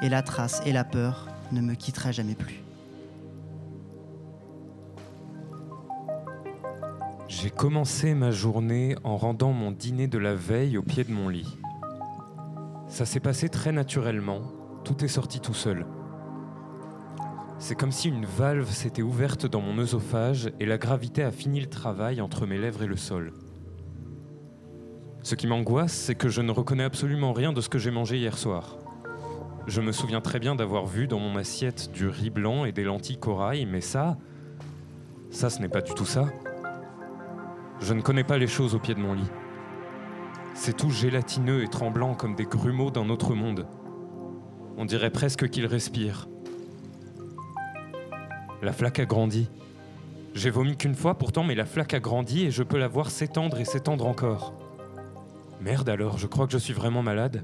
et 0.02 0.10
la 0.10 0.22
trace 0.22 0.62
et 0.66 0.74
la 0.74 0.84
peur 0.84 1.28
ne 1.52 1.62
me 1.62 1.76
quitteraient 1.76 2.14
jamais 2.14 2.36
plus. 2.36 2.67
J'ai 7.28 7.50
commencé 7.50 8.14
ma 8.14 8.32
journée 8.32 8.96
en 9.04 9.18
rendant 9.18 9.52
mon 9.52 9.72
dîner 9.72 10.08
de 10.08 10.18
la 10.18 10.34
veille 10.34 10.78
au 10.78 10.82
pied 10.82 11.04
de 11.04 11.12
mon 11.12 11.28
lit. 11.28 11.58
Ça 12.88 13.06
s'est 13.06 13.20
passé 13.20 13.50
très 13.50 13.74
naturellement, 13.74 14.44
tout 14.86 15.04
est 15.04 15.10
sorti 15.10 15.42
tout 15.42 15.54
seul. 15.54 15.86
C'est 17.60 17.76
comme 17.76 17.92
si 17.92 18.08
une 18.08 18.26
valve 18.26 18.70
s'était 18.70 19.02
ouverte 19.02 19.46
dans 19.46 19.60
mon 19.60 19.78
œsophage 19.78 20.52
et 20.62 20.66
la 20.66 20.78
gravité 20.78 21.22
a 21.22 21.32
fini 21.32 21.60
le 21.60 21.68
travail 21.68 22.22
entre 22.22 22.46
mes 22.46 22.58
lèvres 22.58 22.84
et 22.84 22.88
le 22.88 22.96
sol. 22.96 23.34
Ce 25.22 25.36
qui 25.36 25.48
m'angoisse, 25.48 25.92
c'est 25.92 26.16
que 26.16 26.30
je 26.30 26.42
ne 26.42 26.52
reconnais 26.52 26.86
absolument 26.86 27.34
rien 27.34 27.52
de 27.52 27.60
ce 27.60 27.68
que 27.68 27.78
j'ai 27.78 27.92
mangé 27.92 28.18
hier 28.18 28.38
soir. 28.38 28.78
Je 29.68 29.82
me 29.82 29.92
souviens 29.92 30.22
très 30.22 30.40
bien 30.40 30.56
d'avoir 30.56 30.86
vu 30.86 31.08
dans 31.08 31.20
mon 31.20 31.36
assiette 31.36 31.92
du 31.92 32.08
riz 32.08 32.30
blanc 32.30 32.64
et 32.64 32.72
des 32.72 32.86
lentilles 32.86 33.20
corail, 33.20 33.66
mais 33.66 33.82
ça, 33.82 34.18
ça 35.30 35.50
ce 35.50 35.60
n'est 35.62 35.68
pas 35.68 35.82
du 35.82 35.94
tout 35.94 36.06
ça. 36.06 36.30
Je 37.80 37.94
ne 37.94 38.02
connais 38.02 38.24
pas 38.24 38.38
les 38.38 38.48
choses 38.48 38.76
au 38.76 38.80
pied 38.80 38.96
de 38.96 39.00
mon 39.00 39.14
lit. 39.14 39.30
C'est 40.54 40.76
tout 40.76 40.90
gélatineux 40.90 41.64
et 41.64 41.68
tremblant 41.68 42.16
comme 42.16 42.36
des 42.36 42.46
grumeaux 42.46 42.90
d'un 42.90 43.10
autre 43.10 43.36
monde. 43.36 43.68
On 44.78 44.86
dirait 44.86 45.12
presque 45.12 45.50
qu'ils 45.50 45.68
respirent. 45.68 46.28
La 48.64 48.74
flaque 48.74 49.00
a 49.00 49.06
grandi. 49.06 49.50
J'ai 50.34 50.50
vomi 50.50 50.76
qu'une 50.76 50.96
fois 50.96 51.16
pourtant, 51.16 51.44
mais 51.44 51.56
la 51.56 51.66
flaque 51.66 51.94
a 51.94 52.00
grandi 52.00 52.46
et 52.46 52.52
je 52.52 52.64
peux 52.64 52.78
la 52.78 52.88
voir 52.88 53.12
s'étendre 53.12 53.60
et 53.60 53.66
s'étendre 53.66 54.08
encore. 54.08 54.54
Merde 55.62 55.90
alors, 55.90 56.18
je 56.18 56.28
crois 56.28 56.48
que 56.48 56.54
je 56.54 56.58
suis 56.58 56.74
vraiment 56.74 57.04
malade. 57.04 57.44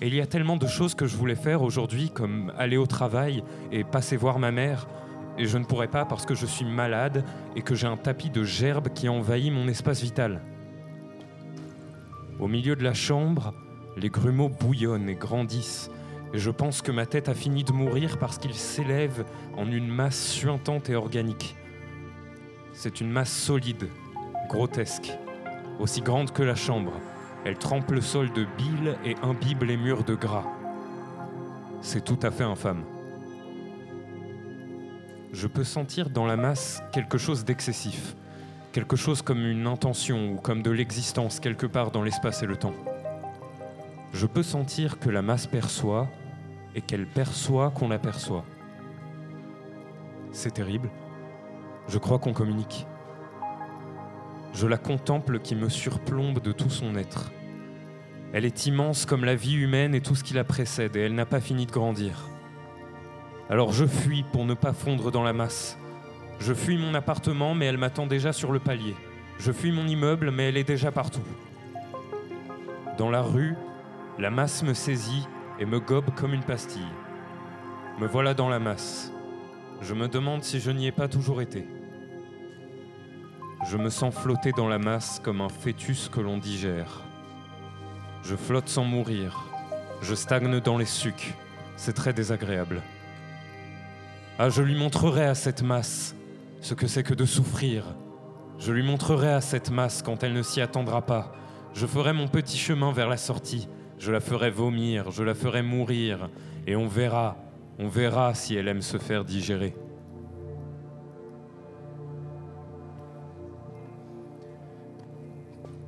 Et 0.00 0.06
il 0.06 0.14
y 0.14 0.20
a 0.20 0.26
tellement 0.26 0.56
de 0.56 0.66
choses 0.68 0.94
que 0.94 1.06
je 1.06 1.16
voulais 1.16 1.34
faire 1.34 1.62
aujourd'hui, 1.62 2.10
comme 2.10 2.52
aller 2.56 2.76
au 2.76 2.86
travail 2.86 3.42
et 3.72 3.82
passer 3.82 4.16
voir 4.16 4.38
ma 4.38 4.52
mère, 4.52 4.86
et 5.38 5.46
je 5.46 5.56
ne 5.56 5.64
pourrais 5.64 5.88
pas 5.88 6.04
parce 6.04 6.26
que 6.26 6.34
je 6.34 6.46
suis 6.46 6.64
malade 6.64 7.24
et 7.56 7.62
que 7.62 7.74
j'ai 7.74 7.86
un 7.86 7.96
tapis 7.96 8.30
de 8.30 8.44
gerbes 8.44 8.88
qui 8.88 9.08
envahit 9.08 9.52
mon 9.52 9.68
espace 9.68 10.02
vital. 10.02 10.42
Au 12.40 12.48
milieu 12.48 12.76
de 12.76 12.84
la 12.84 12.94
chambre, 12.94 13.54
les 13.96 14.10
grumeaux 14.10 14.48
bouillonnent 14.48 15.08
et 15.08 15.14
grandissent, 15.14 15.90
et 16.32 16.38
je 16.38 16.50
pense 16.50 16.82
que 16.82 16.92
ma 16.92 17.06
tête 17.06 17.28
a 17.28 17.34
fini 17.34 17.64
de 17.64 17.72
mourir 17.72 18.18
parce 18.18 18.38
qu'ils 18.38 18.54
s'élèvent 18.54 19.24
en 19.56 19.70
une 19.70 19.88
masse 19.88 20.22
suintante 20.28 20.90
et 20.90 20.94
organique. 20.94 21.56
C'est 22.72 23.00
une 23.00 23.10
masse 23.10 23.32
solide, 23.32 23.88
grotesque, 24.48 25.16
aussi 25.78 26.00
grande 26.00 26.32
que 26.32 26.42
la 26.42 26.54
chambre. 26.54 26.92
Elle 27.44 27.56
trempe 27.56 27.90
le 27.92 28.00
sol 28.00 28.30
de 28.32 28.46
bile 28.56 28.96
et 29.04 29.14
imbibe 29.22 29.62
les 29.62 29.76
murs 29.76 30.04
de 30.04 30.14
gras. 30.14 30.46
C'est 31.80 32.04
tout 32.04 32.18
à 32.22 32.30
fait 32.30 32.44
infâme. 32.44 32.84
Je 35.32 35.46
peux 35.46 35.64
sentir 35.64 36.08
dans 36.08 36.24
la 36.24 36.36
masse 36.36 36.82
quelque 36.90 37.18
chose 37.18 37.44
d'excessif, 37.44 38.16
quelque 38.72 38.96
chose 38.96 39.20
comme 39.20 39.44
une 39.44 39.66
intention 39.66 40.32
ou 40.32 40.36
comme 40.36 40.62
de 40.62 40.70
l'existence 40.70 41.38
quelque 41.38 41.66
part 41.66 41.90
dans 41.90 42.02
l'espace 42.02 42.42
et 42.42 42.46
le 42.46 42.56
temps. 42.56 42.74
Je 44.14 44.26
peux 44.26 44.42
sentir 44.42 44.98
que 44.98 45.10
la 45.10 45.20
masse 45.20 45.46
perçoit 45.46 46.08
et 46.74 46.80
qu'elle 46.80 47.06
perçoit 47.06 47.70
qu'on 47.70 47.90
aperçoit. 47.90 48.44
C'est 50.32 50.54
terrible. 50.54 50.90
Je 51.88 51.98
crois 51.98 52.18
qu'on 52.18 52.32
communique. 52.32 52.86
Je 54.54 54.66
la 54.66 54.78
contemple 54.78 55.40
qui 55.40 55.54
me 55.54 55.68
surplombe 55.68 56.40
de 56.40 56.52
tout 56.52 56.70
son 56.70 56.96
être. 56.96 57.30
Elle 58.32 58.46
est 58.46 58.66
immense 58.66 59.04
comme 59.04 59.24
la 59.26 59.34
vie 59.34 59.56
humaine 59.56 59.94
et 59.94 60.00
tout 60.00 60.14
ce 60.14 60.24
qui 60.24 60.32
la 60.32 60.44
précède, 60.44 60.96
et 60.96 61.00
elle 61.00 61.14
n'a 61.14 61.26
pas 61.26 61.40
fini 61.40 61.66
de 61.66 61.72
grandir. 61.72 62.28
Alors 63.50 63.72
je 63.72 63.86
fuis 63.86 64.24
pour 64.30 64.44
ne 64.44 64.52
pas 64.52 64.74
fondre 64.74 65.10
dans 65.10 65.22
la 65.22 65.32
masse. 65.32 65.78
Je 66.38 66.52
fuis 66.52 66.76
mon 66.76 66.94
appartement, 66.94 67.54
mais 67.54 67.64
elle 67.64 67.78
m'attend 67.78 68.06
déjà 68.06 68.32
sur 68.32 68.52
le 68.52 68.58
palier. 68.58 68.94
Je 69.38 69.52
fuis 69.52 69.72
mon 69.72 69.86
immeuble, 69.86 70.30
mais 70.30 70.48
elle 70.48 70.58
est 70.58 70.64
déjà 70.64 70.92
partout. 70.92 71.22
Dans 72.98 73.08
la 73.08 73.22
rue, 73.22 73.54
la 74.18 74.30
masse 74.30 74.62
me 74.62 74.74
saisit 74.74 75.26
et 75.58 75.64
me 75.64 75.80
gobe 75.80 76.14
comme 76.14 76.34
une 76.34 76.42
pastille. 76.42 76.92
Me 77.98 78.06
voilà 78.06 78.34
dans 78.34 78.50
la 78.50 78.58
masse. 78.58 79.12
Je 79.80 79.94
me 79.94 80.08
demande 80.08 80.42
si 80.44 80.60
je 80.60 80.70
n'y 80.70 80.86
ai 80.86 80.92
pas 80.92 81.08
toujours 81.08 81.40
été. 81.40 81.66
Je 83.70 83.76
me 83.76 83.88
sens 83.88 84.14
flotter 84.14 84.52
dans 84.52 84.68
la 84.68 84.78
masse 84.78 85.20
comme 85.24 85.40
un 85.40 85.48
fœtus 85.48 86.08
que 86.08 86.20
l'on 86.20 86.36
digère. 86.36 87.02
Je 88.22 88.36
flotte 88.36 88.68
sans 88.68 88.84
mourir. 88.84 89.46
Je 90.02 90.14
stagne 90.14 90.60
dans 90.60 90.76
les 90.76 90.84
sucs. 90.84 91.34
C'est 91.76 91.94
très 91.94 92.12
désagréable. 92.12 92.82
Ah, 94.40 94.50
je 94.50 94.62
lui 94.62 94.76
montrerai 94.76 95.24
à 95.24 95.34
cette 95.34 95.62
masse 95.62 96.14
ce 96.60 96.74
que 96.74 96.86
c'est 96.86 97.02
que 97.02 97.12
de 97.12 97.24
souffrir. 97.24 97.96
Je 98.60 98.70
lui 98.70 98.84
montrerai 98.84 99.32
à 99.32 99.40
cette 99.40 99.72
masse 99.72 100.00
quand 100.00 100.22
elle 100.22 100.32
ne 100.32 100.42
s'y 100.42 100.60
attendra 100.60 101.02
pas. 101.02 101.32
Je 101.74 101.86
ferai 101.86 102.12
mon 102.12 102.28
petit 102.28 102.56
chemin 102.56 102.92
vers 102.92 103.08
la 103.08 103.16
sortie. 103.16 103.68
Je 103.98 104.12
la 104.12 104.20
ferai 104.20 104.50
vomir, 104.50 105.10
je 105.10 105.24
la 105.24 105.34
ferai 105.34 105.62
mourir, 105.62 106.30
Et 106.68 106.76
on 106.76 106.86
verra, 106.86 107.36
on 107.80 107.88
verra 107.88 108.32
si 108.34 108.54
elle 108.54 108.68
aime 108.68 108.80
se 108.80 108.96
faire 108.98 109.24
digérer. 109.24 109.74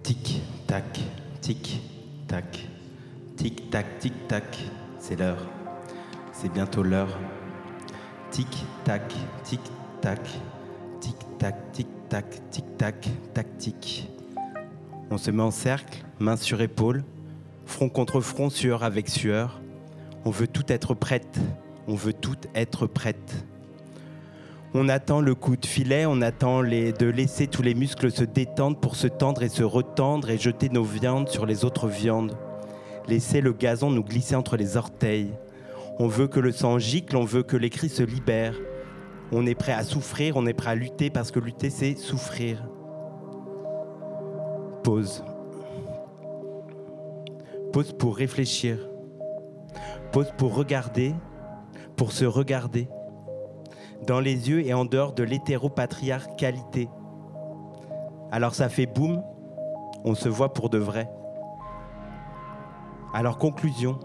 Tic, 0.02 0.42
tac, 0.66 0.98
tic, 1.40 1.80
tac. 2.26 2.66
Tic, 3.36 3.70
tac, 3.70 3.98
tic, 4.00 4.26
tac. 4.26 4.58
C'est 4.98 5.14
l'heure. 5.14 5.46
C'est 6.32 6.52
bientôt 6.52 6.82
l'heure. 6.82 7.16
Tic, 8.40 8.64
tac, 8.84 9.02
tic, 9.44 9.60
tac. 10.00 10.20
Tic, 10.98 11.14
tac, 13.34 13.58
tic. 13.58 14.08
On 15.10 15.18
se 15.18 15.30
met 15.30 15.42
en 15.42 15.50
cercle, 15.50 16.02
main 16.20 16.36
sur 16.36 16.62
épaule, 16.62 17.04
front 17.66 17.90
contre 17.90 18.22
front, 18.22 18.48
sueur 18.48 18.82
avec 18.82 19.10
sueur. 19.10 19.60
On 20.24 20.30
veut 20.30 20.46
tout 20.46 20.72
être 20.72 20.94
prête. 20.94 21.38
On 21.86 21.94
veut 21.94 22.14
tout 22.14 22.38
être 22.54 22.86
prête. 22.86 23.44
On 24.72 24.88
attend 24.88 25.20
le 25.20 25.34
coup 25.34 25.56
de 25.58 25.66
filet, 25.66 26.06
on 26.06 26.22
attend 26.22 26.62
de 26.62 27.10
laisser 27.10 27.46
tous 27.46 27.60
les 27.60 27.74
muscles 27.74 28.10
se 28.10 28.24
détendre 28.24 28.78
pour 28.78 28.96
se 28.96 29.06
tendre 29.06 29.42
et 29.42 29.50
se 29.50 29.64
retendre 29.64 30.30
et 30.30 30.38
jeter 30.38 30.70
nos 30.70 30.84
viandes 30.84 31.28
sur 31.28 31.44
les 31.44 31.66
autres 31.66 31.88
viandes. 31.88 32.38
Laisser 33.06 33.42
le 33.42 33.52
gazon 33.52 33.90
nous 33.90 34.04
glisser 34.04 34.34
entre 34.34 34.56
les 34.56 34.78
orteils. 34.78 35.34
On 35.98 36.06
veut 36.06 36.28
que 36.28 36.40
le 36.40 36.52
sang 36.52 36.78
gicle, 36.78 37.16
on 37.16 37.24
veut 37.24 37.42
que 37.42 37.56
les 37.56 37.70
cris 37.70 37.88
se 37.88 38.02
libèrent. 38.02 38.56
On 39.32 39.46
est 39.46 39.54
prêt 39.54 39.72
à 39.72 39.84
souffrir, 39.84 40.36
on 40.36 40.46
est 40.46 40.54
prêt 40.54 40.70
à 40.70 40.74
lutter 40.74 41.10
parce 41.10 41.30
que 41.30 41.38
lutter 41.38 41.70
c'est 41.70 41.94
souffrir. 41.94 42.64
Pause. 44.82 45.24
Pause 47.72 47.92
pour 47.92 48.16
réfléchir. 48.16 48.78
Pause 50.10 50.32
pour 50.36 50.54
regarder, 50.54 51.14
pour 51.96 52.12
se 52.12 52.24
regarder 52.24 52.88
dans 54.06 54.20
les 54.20 54.48
yeux 54.48 54.66
et 54.66 54.74
en 54.74 54.84
dehors 54.84 55.12
de 55.12 55.22
l'hétéropatriarcalité. 55.22 56.88
Alors 58.32 58.54
ça 58.54 58.68
fait 58.68 58.86
boum, 58.86 59.22
on 60.04 60.14
se 60.14 60.28
voit 60.28 60.52
pour 60.52 60.70
de 60.70 60.78
vrai. 60.78 61.08
Alors 63.12 63.38
conclusion. 63.38 63.98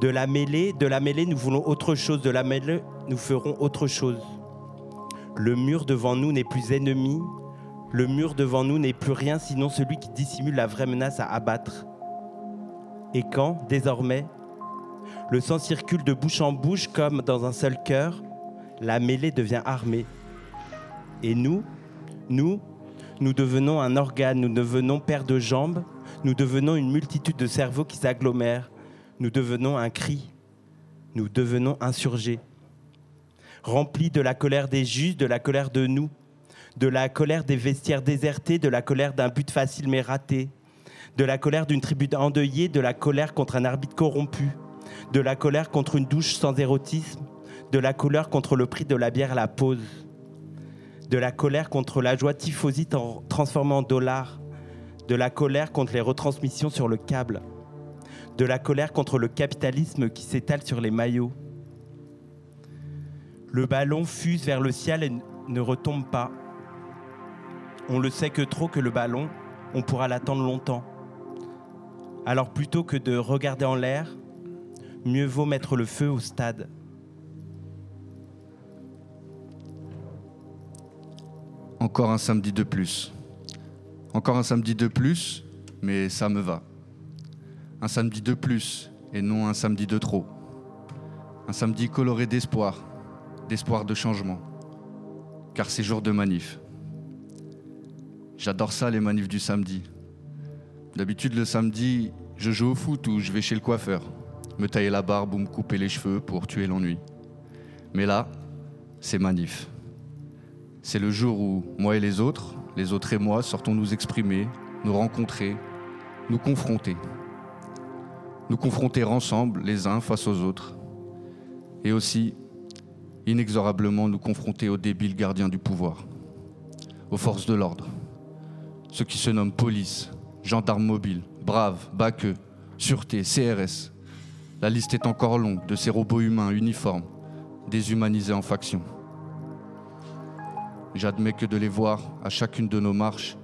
De 0.00 0.08
la 0.08 0.28
mêlée, 0.28 0.72
de 0.72 0.86
la 0.86 1.00
mêlée, 1.00 1.26
nous 1.26 1.36
voulons 1.36 1.66
autre 1.66 1.96
chose. 1.96 2.22
De 2.22 2.30
la 2.30 2.44
mêlée, 2.44 2.82
nous 3.08 3.16
ferons 3.16 3.56
autre 3.58 3.88
chose. 3.88 4.20
Le 5.34 5.56
mur 5.56 5.86
devant 5.86 6.14
nous 6.14 6.30
n'est 6.30 6.44
plus 6.44 6.70
ennemi. 6.70 7.20
Le 7.90 8.06
mur 8.06 8.34
devant 8.34 8.62
nous 8.62 8.78
n'est 8.78 8.92
plus 8.92 9.12
rien 9.12 9.40
sinon 9.40 9.68
celui 9.68 9.96
qui 9.96 10.10
dissimule 10.10 10.54
la 10.54 10.68
vraie 10.68 10.86
menace 10.86 11.18
à 11.18 11.26
abattre. 11.26 11.84
Et 13.12 13.24
quand, 13.32 13.66
désormais, 13.68 14.24
le 15.30 15.40
sang 15.40 15.58
circule 15.58 16.04
de 16.04 16.12
bouche 16.12 16.40
en 16.40 16.52
bouche 16.52 16.86
comme 16.88 17.22
dans 17.22 17.44
un 17.44 17.52
seul 17.52 17.76
cœur, 17.82 18.22
la 18.80 19.00
mêlée 19.00 19.32
devient 19.32 19.62
armée. 19.64 20.06
Et 21.24 21.34
nous, 21.34 21.64
nous, 22.28 22.60
nous 23.20 23.32
devenons 23.32 23.80
un 23.80 23.96
organe, 23.96 24.40
nous 24.40 24.52
devenons 24.54 25.00
paire 25.00 25.24
de 25.24 25.40
jambes, 25.40 25.82
nous 26.22 26.34
devenons 26.34 26.76
une 26.76 26.92
multitude 26.92 27.36
de 27.36 27.46
cerveaux 27.46 27.84
qui 27.84 27.96
s'agglomèrent, 27.96 28.70
nous 29.20 29.30
devenons 29.30 29.76
un 29.76 29.90
cri, 29.90 30.30
nous 31.14 31.28
devenons 31.28 31.76
insurgés. 31.80 32.38
Remplis 33.62 34.10
de 34.10 34.20
la 34.20 34.34
colère 34.34 34.68
des 34.68 34.84
justes, 34.84 35.18
de 35.18 35.26
la 35.26 35.40
colère 35.40 35.70
de 35.70 35.86
nous, 35.86 36.08
de 36.76 36.86
la 36.86 37.08
colère 37.08 37.44
des 37.44 37.56
vestiaires 37.56 38.02
désertés, 38.02 38.58
de 38.58 38.68
la 38.68 38.82
colère 38.82 39.14
d'un 39.14 39.28
but 39.28 39.50
facile 39.50 39.88
mais 39.88 40.00
raté, 40.00 40.48
de 41.16 41.24
la 41.24 41.38
colère 41.38 41.66
d'une 41.66 41.80
tribu 41.80 42.08
endeuillée, 42.16 42.68
de 42.68 42.80
la 42.80 42.94
colère 42.94 43.34
contre 43.34 43.56
un 43.56 43.64
arbitre 43.64 43.96
corrompu, 43.96 44.50
de 45.12 45.20
la 45.20 45.34
colère 45.34 45.70
contre 45.70 45.96
une 45.96 46.06
douche 46.06 46.34
sans 46.34 46.56
érotisme, 46.56 47.26
de 47.72 47.78
la 47.80 47.92
colère 47.92 48.28
contre 48.30 48.54
le 48.54 48.66
prix 48.66 48.84
de 48.84 48.94
la 48.94 49.10
bière 49.10 49.32
à 49.32 49.34
la 49.34 49.48
pause, 49.48 50.06
de 51.10 51.18
la 51.18 51.32
colère 51.32 51.70
contre 51.70 52.02
la 52.02 52.16
joie 52.16 52.34
typhosite 52.34 52.94
en 52.94 53.24
transformée 53.28 53.74
en 53.74 53.82
dollars, 53.82 54.40
de 55.08 55.14
la 55.16 55.30
colère 55.30 55.72
contre 55.72 55.94
les 55.94 56.00
retransmissions 56.00 56.70
sur 56.70 56.86
le 56.86 56.96
câble, 56.96 57.40
de 58.38 58.44
la 58.44 58.60
colère 58.60 58.92
contre 58.92 59.18
le 59.18 59.26
capitalisme 59.26 60.08
qui 60.08 60.22
s'étale 60.22 60.62
sur 60.62 60.80
les 60.80 60.92
maillots. 60.92 61.32
Le 63.50 63.66
ballon 63.66 64.04
fuse 64.04 64.44
vers 64.44 64.60
le 64.60 64.70
ciel 64.70 65.02
et 65.02 65.12
ne 65.48 65.60
retombe 65.60 66.08
pas. 66.08 66.30
On 67.88 67.98
le 67.98 68.10
sait 68.10 68.30
que 68.30 68.42
trop 68.42 68.68
que 68.68 68.78
le 68.78 68.90
ballon, 68.90 69.28
on 69.74 69.82
pourra 69.82 70.06
l'attendre 70.06 70.44
longtemps. 70.44 70.84
Alors 72.26 72.52
plutôt 72.52 72.84
que 72.84 72.96
de 72.96 73.16
regarder 73.16 73.64
en 73.64 73.74
l'air, 73.74 74.16
mieux 75.04 75.26
vaut 75.26 75.46
mettre 75.46 75.76
le 75.76 75.84
feu 75.84 76.08
au 76.08 76.20
stade. 76.20 76.68
Encore 81.80 82.10
un 82.12 82.18
samedi 82.18 82.52
de 82.52 82.62
plus. 82.62 83.12
Encore 84.14 84.36
un 84.36 84.42
samedi 84.44 84.76
de 84.76 84.86
plus, 84.86 85.44
mais 85.82 86.08
ça 86.08 86.28
me 86.28 86.40
va. 86.40 86.67
Un 87.80 87.86
samedi 87.88 88.22
de 88.22 88.34
plus 88.34 88.90
et 89.12 89.22
non 89.22 89.46
un 89.46 89.54
samedi 89.54 89.86
de 89.86 89.98
trop. 89.98 90.26
Un 91.46 91.52
samedi 91.52 91.88
coloré 91.88 92.26
d'espoir, 92.26 92.84
d'espoir 93.48 93.84
de 93.84 93.94
changement. 93.94 94.40
Car 95.54 95.70
c'est 95.70 95.84
jour 95.84 96.02
de 96.02 96.10
manif. 96.10 96.58
J'adore 98.36 98.72
ça, 98.72 98.90
les 98.90 98.98
manifs 98.98 99.28
du 99.28 99.38
samedi. 99.38 99.84
D'habitude, 100.96 101.34
le 101.34 101.44
samedi, 101.44 102.10
je 102.36 102.50
joue 102.50 102.70
au 102.70 102.74
foot 102.74 103.06
ou 103.06 103.20
je 103.20 103.30
vais 103.30 103.42
chez 103.42 103.54
le 103.54 103.60
coiffeur, 103.60 104.02
me 104.58 104.68
tailler 104.68 104.90
la 104.90 105.02
barbe 105.02 105.34
ou 105.34 105.38
me 105.38 105.46
couper 105.46 105.78
les 105.78 105.88
cheveux 105.88 106.20
pour 106.20 106.48
tuer 106.48 106.66
l'ennui. 106.66 106.98
Mais 107.94 108.06
là, 108.06 108.28
c'est 109.00 109.18
manif. 109.18 109.68
C'est 110.82 110.98
le 110.98 111.10
jour 111.10 111.40
où 111.40 111.64
moi 111.78 111.96
et 111.96 112.00
les 112.00 112.18
autres, 112.20 112.54
les 112.76 112.92
autres 112.92 113.12
et 113.12 113.18
moi, 113.18 113.42
sortons 113.42 113.74
nous 113.74 113.92
exprimer, 113.92 114.48
nous 114.84 114.94
rencontrer, 114.94 115.56
nous 116.28 116.38
confronter. 116.38 116.96
Nous 118.50 118.56
confronter 118.56 119.04
ensemble, 119.04 119.62
les 119.62 119.86
uns 119.86 120.00
face 120.00 120.26
aux 120.26 120.42
autres. 120.42 120.76
Et 121.84 121.92
aussi, 121.92 122.34
inexorablement, 123.26 124.08
nous 124.08 124.18
confronter 124.18 124.68
aux 124.68 124.76
débiles 124.78 125.14
gardiens 125.14 125.48
du 125.48 125.58
pouvoir, 125.58 126.06
aux 127.10 127.16
forces 127.16 127.46
de 127.46 127.54
l'ordre, 127.54 127.86
ceux 128.90 129.04
qui 129.04 129.18
se 129.18 129.30
nomment 129.30 129.52
police, 129.52 130.10
gendarmes 130.42 130.84
mobiles, 130.84 131.22
braves, 131.44 131.90
baqueux, 131.92 132.34
sûreté, 132.78 133.22
CRS. 133.22 133.92
La 134.62 134.70
liste 134.70 134.94
est 134.94 135.06
encore 135.06 135.38
longue 135.38 135.66
de 135.66 135.76
ces 135.76 135.90
robots 135.90 136.20
humains 136.20 136.50
uniformes, 136.50 137.04
déshumanisés 137.70 138.32
en 138.32 138.42
faction. 138.42 138.80
J'admets 140.94 141.34
que 141.34 141.46
de 141.46 141.56
les 141.56 141.68
voir 141.68 142.00
à 142.24 142.30
chacune 142.30 142.68
de 142.68 142.80
nos 142.80 142.94
marches 142.94 143.36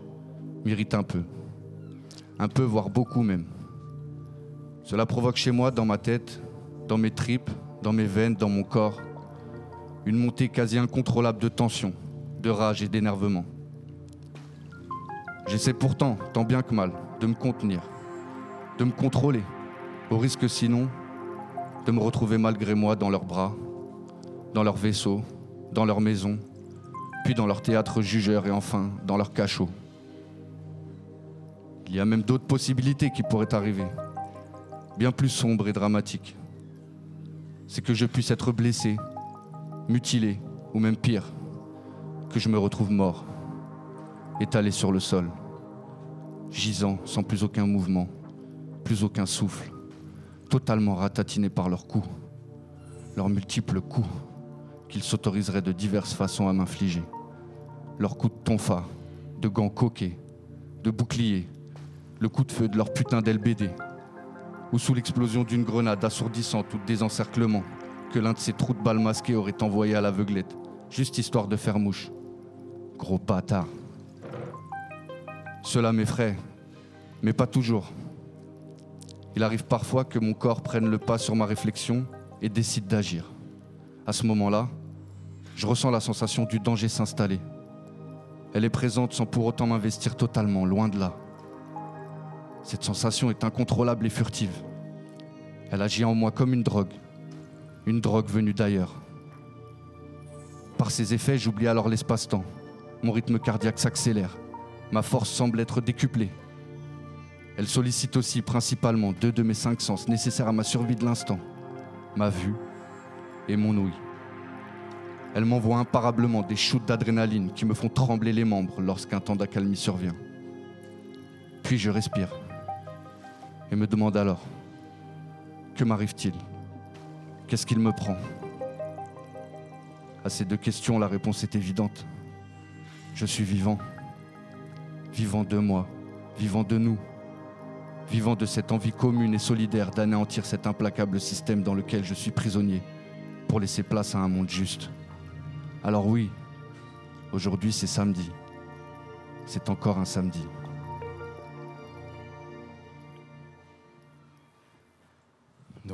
m'irrite 0.64 0.94
un 0.94 1.02
peu. 1.02 1.22
Un 2.38 2.48
peu, 2.48 2.62
voire 2.62 2.88
beaucoup 2.88 3.22
même. 3.22 3.44
Cela 4.84 5.06
provoque 5.06 5.36
chez 5.36 5.50
moi, 5.50 5.70
dans 5.70 5.86
ma 5.86 5.98
tête, 5.98 6.40
dans 6.86 6.98
mes 6.98 7.10
tripes, 7.10 7.50
dans 7.82 7.92
mes 7.92 8.04
veines, 8.04 8.34
dans 8.34 8.48
mon 8.48 8.62
corps, 8.62 9.00
une 10.06 10.16
montée 10.16 10.48
quasi 10.48 10.78
incontrôlable 10.78 11.40
de 11.40 11.48
tension, 11.48 11.92
de 12.40 12.50
rage 12.50 12.82
et 12.82 12.88
d'énervement. 12.88 13.44
J'essaie 15.46 15.72
pourtant, 15.72 16.18
tant 16.32 16.44
bien 16.44 16.62
que 16.62 16.74
mal, 16.74 16.92
de 17.18 17.26
me 17.26 17.34
contenir, 17.34 17.80
de 18.78 18.84
me 18.84 18.92
contrôler, 18.92 19.42
au 20.10 20.18
risque 20.18 20.48
sinon 20.48 20.88
de 21.86 21.92
me 21.92 22.00
retrouver 22.00 22.38
malgré 22.38 22.74
moi 22.74 22.96
dans 22.96 23.10
leurs 23.10 23.24
bras, 23.24 23.52
dans 24.54 24.62
leur 24.62 24.76
vaisseau, 24.76 25.22
dans 25.72 25.84
leur 25.84 26.00
maison, 26.00 26.38
puis 27.24 27.34
dans 27.34 27.46
leur 27.46 27.62
théâtre 27.62 28.00
jugeur 28.00 28.46
et 28.46 28.50
enfin 28.50 28.90
dans 29.06 29.16
leur 29.16 29.32
cachot. 29.32 29.68
Il 31.88 31.94
y 31.94 32.00
a 32.00 32.04
même 32.04 32.22
d'autres 32.22 32.46
possibilités 32.46 33.10
qui 33.10 33.22
pourraient 33.22 33.54
arriver, 33.54 33.84
bien 34.98 35.12
plus 35.12 35.28
sombres 35.28 35.68
et 35.68 35.72
dramatiques. 35.72 36.36
C'est 37.66 37.82
que 37.82 37.94
je 37.94 38.06
puisse 38.06 38.30
être 38.30 38.52
blessé, 38.52 38.96
mutilé, 39.88 40.40
ou 40.72 40.78
même 40.78 40.96
pire, 40.96 41.24
que 42.30 42.38
je 42.38 42.48
me 42.48 42.58
retrouve 42.58 42.90
mort, 42.90 43.24
étalé 44.40 44.70
sur 44.70 44.92
le 44.92 45.00
sol, 45.00 45.30
gisant 46.50 46.98
sans 47.04 47.22
plus 47.22 47.44
aucun 47.44 47.66
mouvement, 47.66 48.08
plus 48.84 49.04
aucun 49.04 49.26
souffle, 49.26 49.72
totalement 50.50 50.94
ratatiné 50.94 51.48
par 51.48 51.68
leurs 51.68 51.86
coups, 51.86 52.08
leurs 53.16 53.28
multiples 53.28 53.80
coups 53.80 54.08
qu'ils 54.88 55.02
s'autoriseraient 55.02 55.62
de 55.62 55.72
diverses 55.72 56.12
façons 56.12 56.48
à 56.48 56.52
m'infliger. 56.52 57.02
Leurs 57.98 58.16
coups 58.16 58.34
de 58.34 58.42
tonfa, 58.44 58.84
de 59.40 59.48
gants 59.48 59.68
coqués, 59.68 60.18
de 60.82 60.90
boucliers, 60.90 61.48
le 62.20 62.28
coup 62.28 62.44
de 62.44 62.52
feu 62.52 62.68
de 62.68 62.76
leur 62.76 62.92
putain 62.92 63.20
d'LBD, 63.20 63.70
ou 64.74 64.78
sous 64.80 64.92
l'explosion 64.92 65.44
d'une 65.44 65.62
grenade 65.62 66.04
assourdissante 66.04 66.74
ou 66.74 66.78
de 66.78 66.84
désencerclement 66.84 67.62
que 68.12 68.18
l'un 68.18 68.32
de 68.32 68.38
ces 68.38 68.52
trous 68.52 68.74
de 68.74 68.82
balles 68.82 68.98
masqués 68.98 69.36
aurait 69.36 69.62
envoyé 69.62 69.94
à 69.94 70.00
l'aveuglette, 70.00 70.56
juste 70.90 71.16
histoire 71.16 71.46
de 71.46 71.54
faire 71.54 71.78
mouche. 71.78 72.10
Gros 72.98 73.20
bâtard. 73.20 73.68
Cela 75.62 75.92
m'effraie, 75.92 76.36
mais 77.22 77.32
pas 77.32 77.46
toujours. 77.46 77.92
Il 79.36 79.44
arrive 79.44 79.64
parfois 79.64 80.04
que 80.04 80.18
mon 80.18 80.34
corps 80.34 80.64
prenne 80.64 80.90
le 80.90 80.98
pas 80.98 81.18
sur 81.18 81.36
ma 81.36 81.46
réflexion 81.46 82.04
et 82.42 82.48
décide 82.48 82.88
d'agir. 82.88 83.30
À 84.08 84.12
ce 84.12 84.26
moment-là, 84.26 84.68
je 85.54 85.68
ressens 85.68 85.92
la 85.92 86.00
sensation 86.00 86.46
du 86.46 86.58
danger 86.58 86.88
s'installer. 86.88 87.38
Elle 88.52 88.64
est 88.64 88.70
présente 88.70 89.12
sans 89.12 89.24
pour 89.24 89.46
autant 89.46 89.68
m'investir 89.68 90.16
totalement, 90.16 90.64
loin 90.64 90.88
de 90.88 90.98
là. 90.98 91.14
Cette 92.64 92.82
sensation 92.82 93.28
est 93.28 93.44
incontrôlable 93.44 94.06
et 94.06 94.10
furtive. 94.10 94.64
Elle 95.70 95.82
agit 95.82 96.04
en 96.04 96.14
moi 96.14 96.30
comme 96.30 96.54
une 96.54 96.62
drogue, 96.62 96.94
une 97.84 98.00
drogue 98.00 98.26
venue 98.26 98.54
d'ailleurs. 98.54 99.02
Par 100.78 100.90
ses 100.90 101.12
effets, 101.12 101.36
j'oublie 101.36 101.68
alors 101.68 101.90
l'espace-temps. 101.90 102.44
Mon 103.02 103.12
rythme 103.12 103.38
cardiaque 103.38 103.78
s'accélère. 103.78 104.38
Ma 104.92 105.02
force 105.02 105.28
semble 105.28 105.60
être 105.60 105.82
décuplée. 105.82 106.30
Elle 107.58 107.68
sollicite 107.68 108.16
aussi 108.16 108.40
principalement 108.40 109.12
deux 109.12 109.30
de 109.30 109.42
mes 109.42 109.54
cinq 109.54 109.82
sens 109.82 110.08
nécessaires 110.08 110.48
à 110.48 110.52
ma 110.52 110.64
survie 110.64 110.96
de 110.96 111.04
l'instant, 111.04 111.38
ma 112.16 112.30
vue 112.30 112.54
et 113.46 113.56
mon 113.56 113.76
ouïe. 113.76 113.92
Elle 115.34 115.44
m'envoie 115.44 115.76
imparablement 115.76 116.42
des 116.42 116.56
shoots 116.56 116.86
d'adrénaline 116.86 117.52
qui 117.52 117.66
me 117.66 117.74
font 117.74 117.90
trembler 117.90 118.32
les 118.32 118.44
membres 118.44 118.80
lorsqu'un 118.80 119.20
temps 119.20 119.36
d'accalmie 119.36 119.76
survient. 119.76 120.16
Puis 121.62 121.78
je 121.78 121.90
respire 121.90 122.43
et 123.74 123.76
me 123.76 123.88
demande 123.88 124.16
alors, 124.16 124.40
que 125.74 125.82
m'arrive-t-il? 125.82 126.32
Qu'est-ce 127.48 127.66
qu'il 127.66 127.80
me 127.80 127.90
prend? 127.90 128.16
À 130.24 130.28
ces 130.28 130.44
deux 130.44 130.56
questions, 130.56 130.96
la 131.00 131.08
réponse 131.08 131.42
est 131.42 131.56
évidente. 131.56 132.06
Je 133.16 133.26
suis 133.26 133.42
vivant. 133.42 133.78
Vivant 135.12 135.42
de 135.42 135.58
moi, 135.58 135.88
vivant 136.38 136.62
de 136.62 136.78
nous, 136.78 136.96
vivant 138.08 138.36
de 138.36 138.46
cette 138.46 138.70
envie 138.70 138.92
commune 138.92 139.34
et 139.34 139.38
solidaire 139.38 139.90
d'anéantir 139.90 140.46
cet 140.46 140.68
implacable 140.68 141.18
système 141.20 141.64
dans 141.64 141.74
lequel 141.74 142.04
je 142.04 142.14
suis 142.14 142.30
prisonnier 142.30 142.80
pour 143.48 143.58
laisser 143.58 143.82
place 143.82 144.14
à 144.14 144.18
un 144.18 144.28
monde 144.28 144.48
juste. 144.48 144.88
Alors 145.82 146.06
oui, 146.06 146.30
aujourd'hui 147.32 147.72
c'est 147.72 147.88
samedi. 147.88 148.30
C'est 149.46 149.68
encore 149.68 149.98
un 149.98 150.04
samedi. 150.04 150.46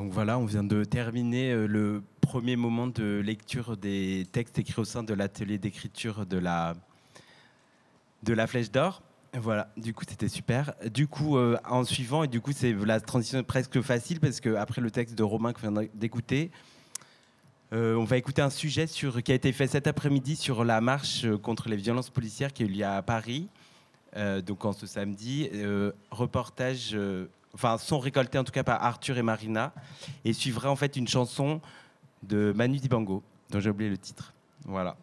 Donc 0.00 0.12
voilà, 0.12 0.38
on 0.38 0.46
vient 0.46 0.64
de 0.64 0.82
terminer 0.82 1.52
euh, 1.52 1.66
le 1.66 2.02
premier 2.22 2.56
moment 2.56 2.86
de 2.86 3.20
lecture 3.22 3.76
des 3.76 4.26
textes 4.32 4.58
écrits 4.58 4.80
au 4.80 4.86
sein 4.86 5.02
de 5.02 5.12
l'atelier 5.12 5.58
d'écriture 5.58 6.24
de 6.24 6.38
la, 6.38 6.74
de 8.22 8.32
la 8.32 8.46
Flèche 8.46 8.70
d'Or. 8.70 9.02
Voilà, 9.34 9.68
du 9.76 9.92
coup 9.92 10.04
c'était 10.08 10.30
super. 10.30 10.72
Du 10.90 11.06
coup, 11.06 11.36
euh, 11.36 11.58
en 11.68 11.84
suivant, 11.84 12.24
et 12.24 12.28
du 12.28 12.40
coup 12.40 12.52
c'est 12.52 12.72
la 12.72 12.98
transition 12.98 13.42
presque 13.42 13.82
facile 13.82 14.20
parce 14.20 14.40
que 14.40 14.54
après 14.54 14.80
le 14.80 14.90
texte 14.90 15.16
de 15.16 15.22
Romain 15.22 15.52
qu'on 15.52 15.70
vient 15.70 15.86
d'écouter, 15.92 16.50
euh, 17.74 17.94
on 17.94 18.04
va 18.04 18.16
écouter 18.16 18.40
un 18.40 18.48
sujet 18.48 18.86
sur, 18.86 19.22
qui 19.22 19.32
a 19.32 19.34
été 19.34 19.52
fait 19.52 19.66
cet 19.66 19.86
après-midi 19.86 20.34
sur 20.34 20.64
la 20.64 20.80
marche 20.80 21.26
contre 21.42 21.68
les 21.68 21.76
violences 21.76 22.08
policières 22.08 22.54
qui 22.54 22.62
a 22.62 22.66
eu 22.66 22.70
lieu 22.70 22.86
à 22.86 23.02
Paris, 23.02 23.48
donc 24.46 24.64
en 24.64 24.72
ce 24.72 24.86
samedi. 24.86 25.50
Reportage, 26.10 26.96
enfin, 27.54 27.78
son 27.78 27.98
récolté 27.98 28.38
en 28.38 28.44
tout 28.44 28.52
cas 28.52 28.62
par 28.62 28.82
Arthur 28.82 29.18
et 29.18 29.22
Marina, 29.22 29.72
et 30.24 30.32
suivra 30.32 30.70
en 30.70 30.76
fait 30.76 30.96
une 30.96 31.08
chanson 31.08 31.60
de 32.22 32.52
Manu 32.54 32.78
Dibango, 32.78 33.22
dont 33.50 33.60
j'ai 33.60 33.70
oublié 33.70 33.90
le 33.90 33.98
titre. 33.98 34.34
Voilà. 34.64 34.96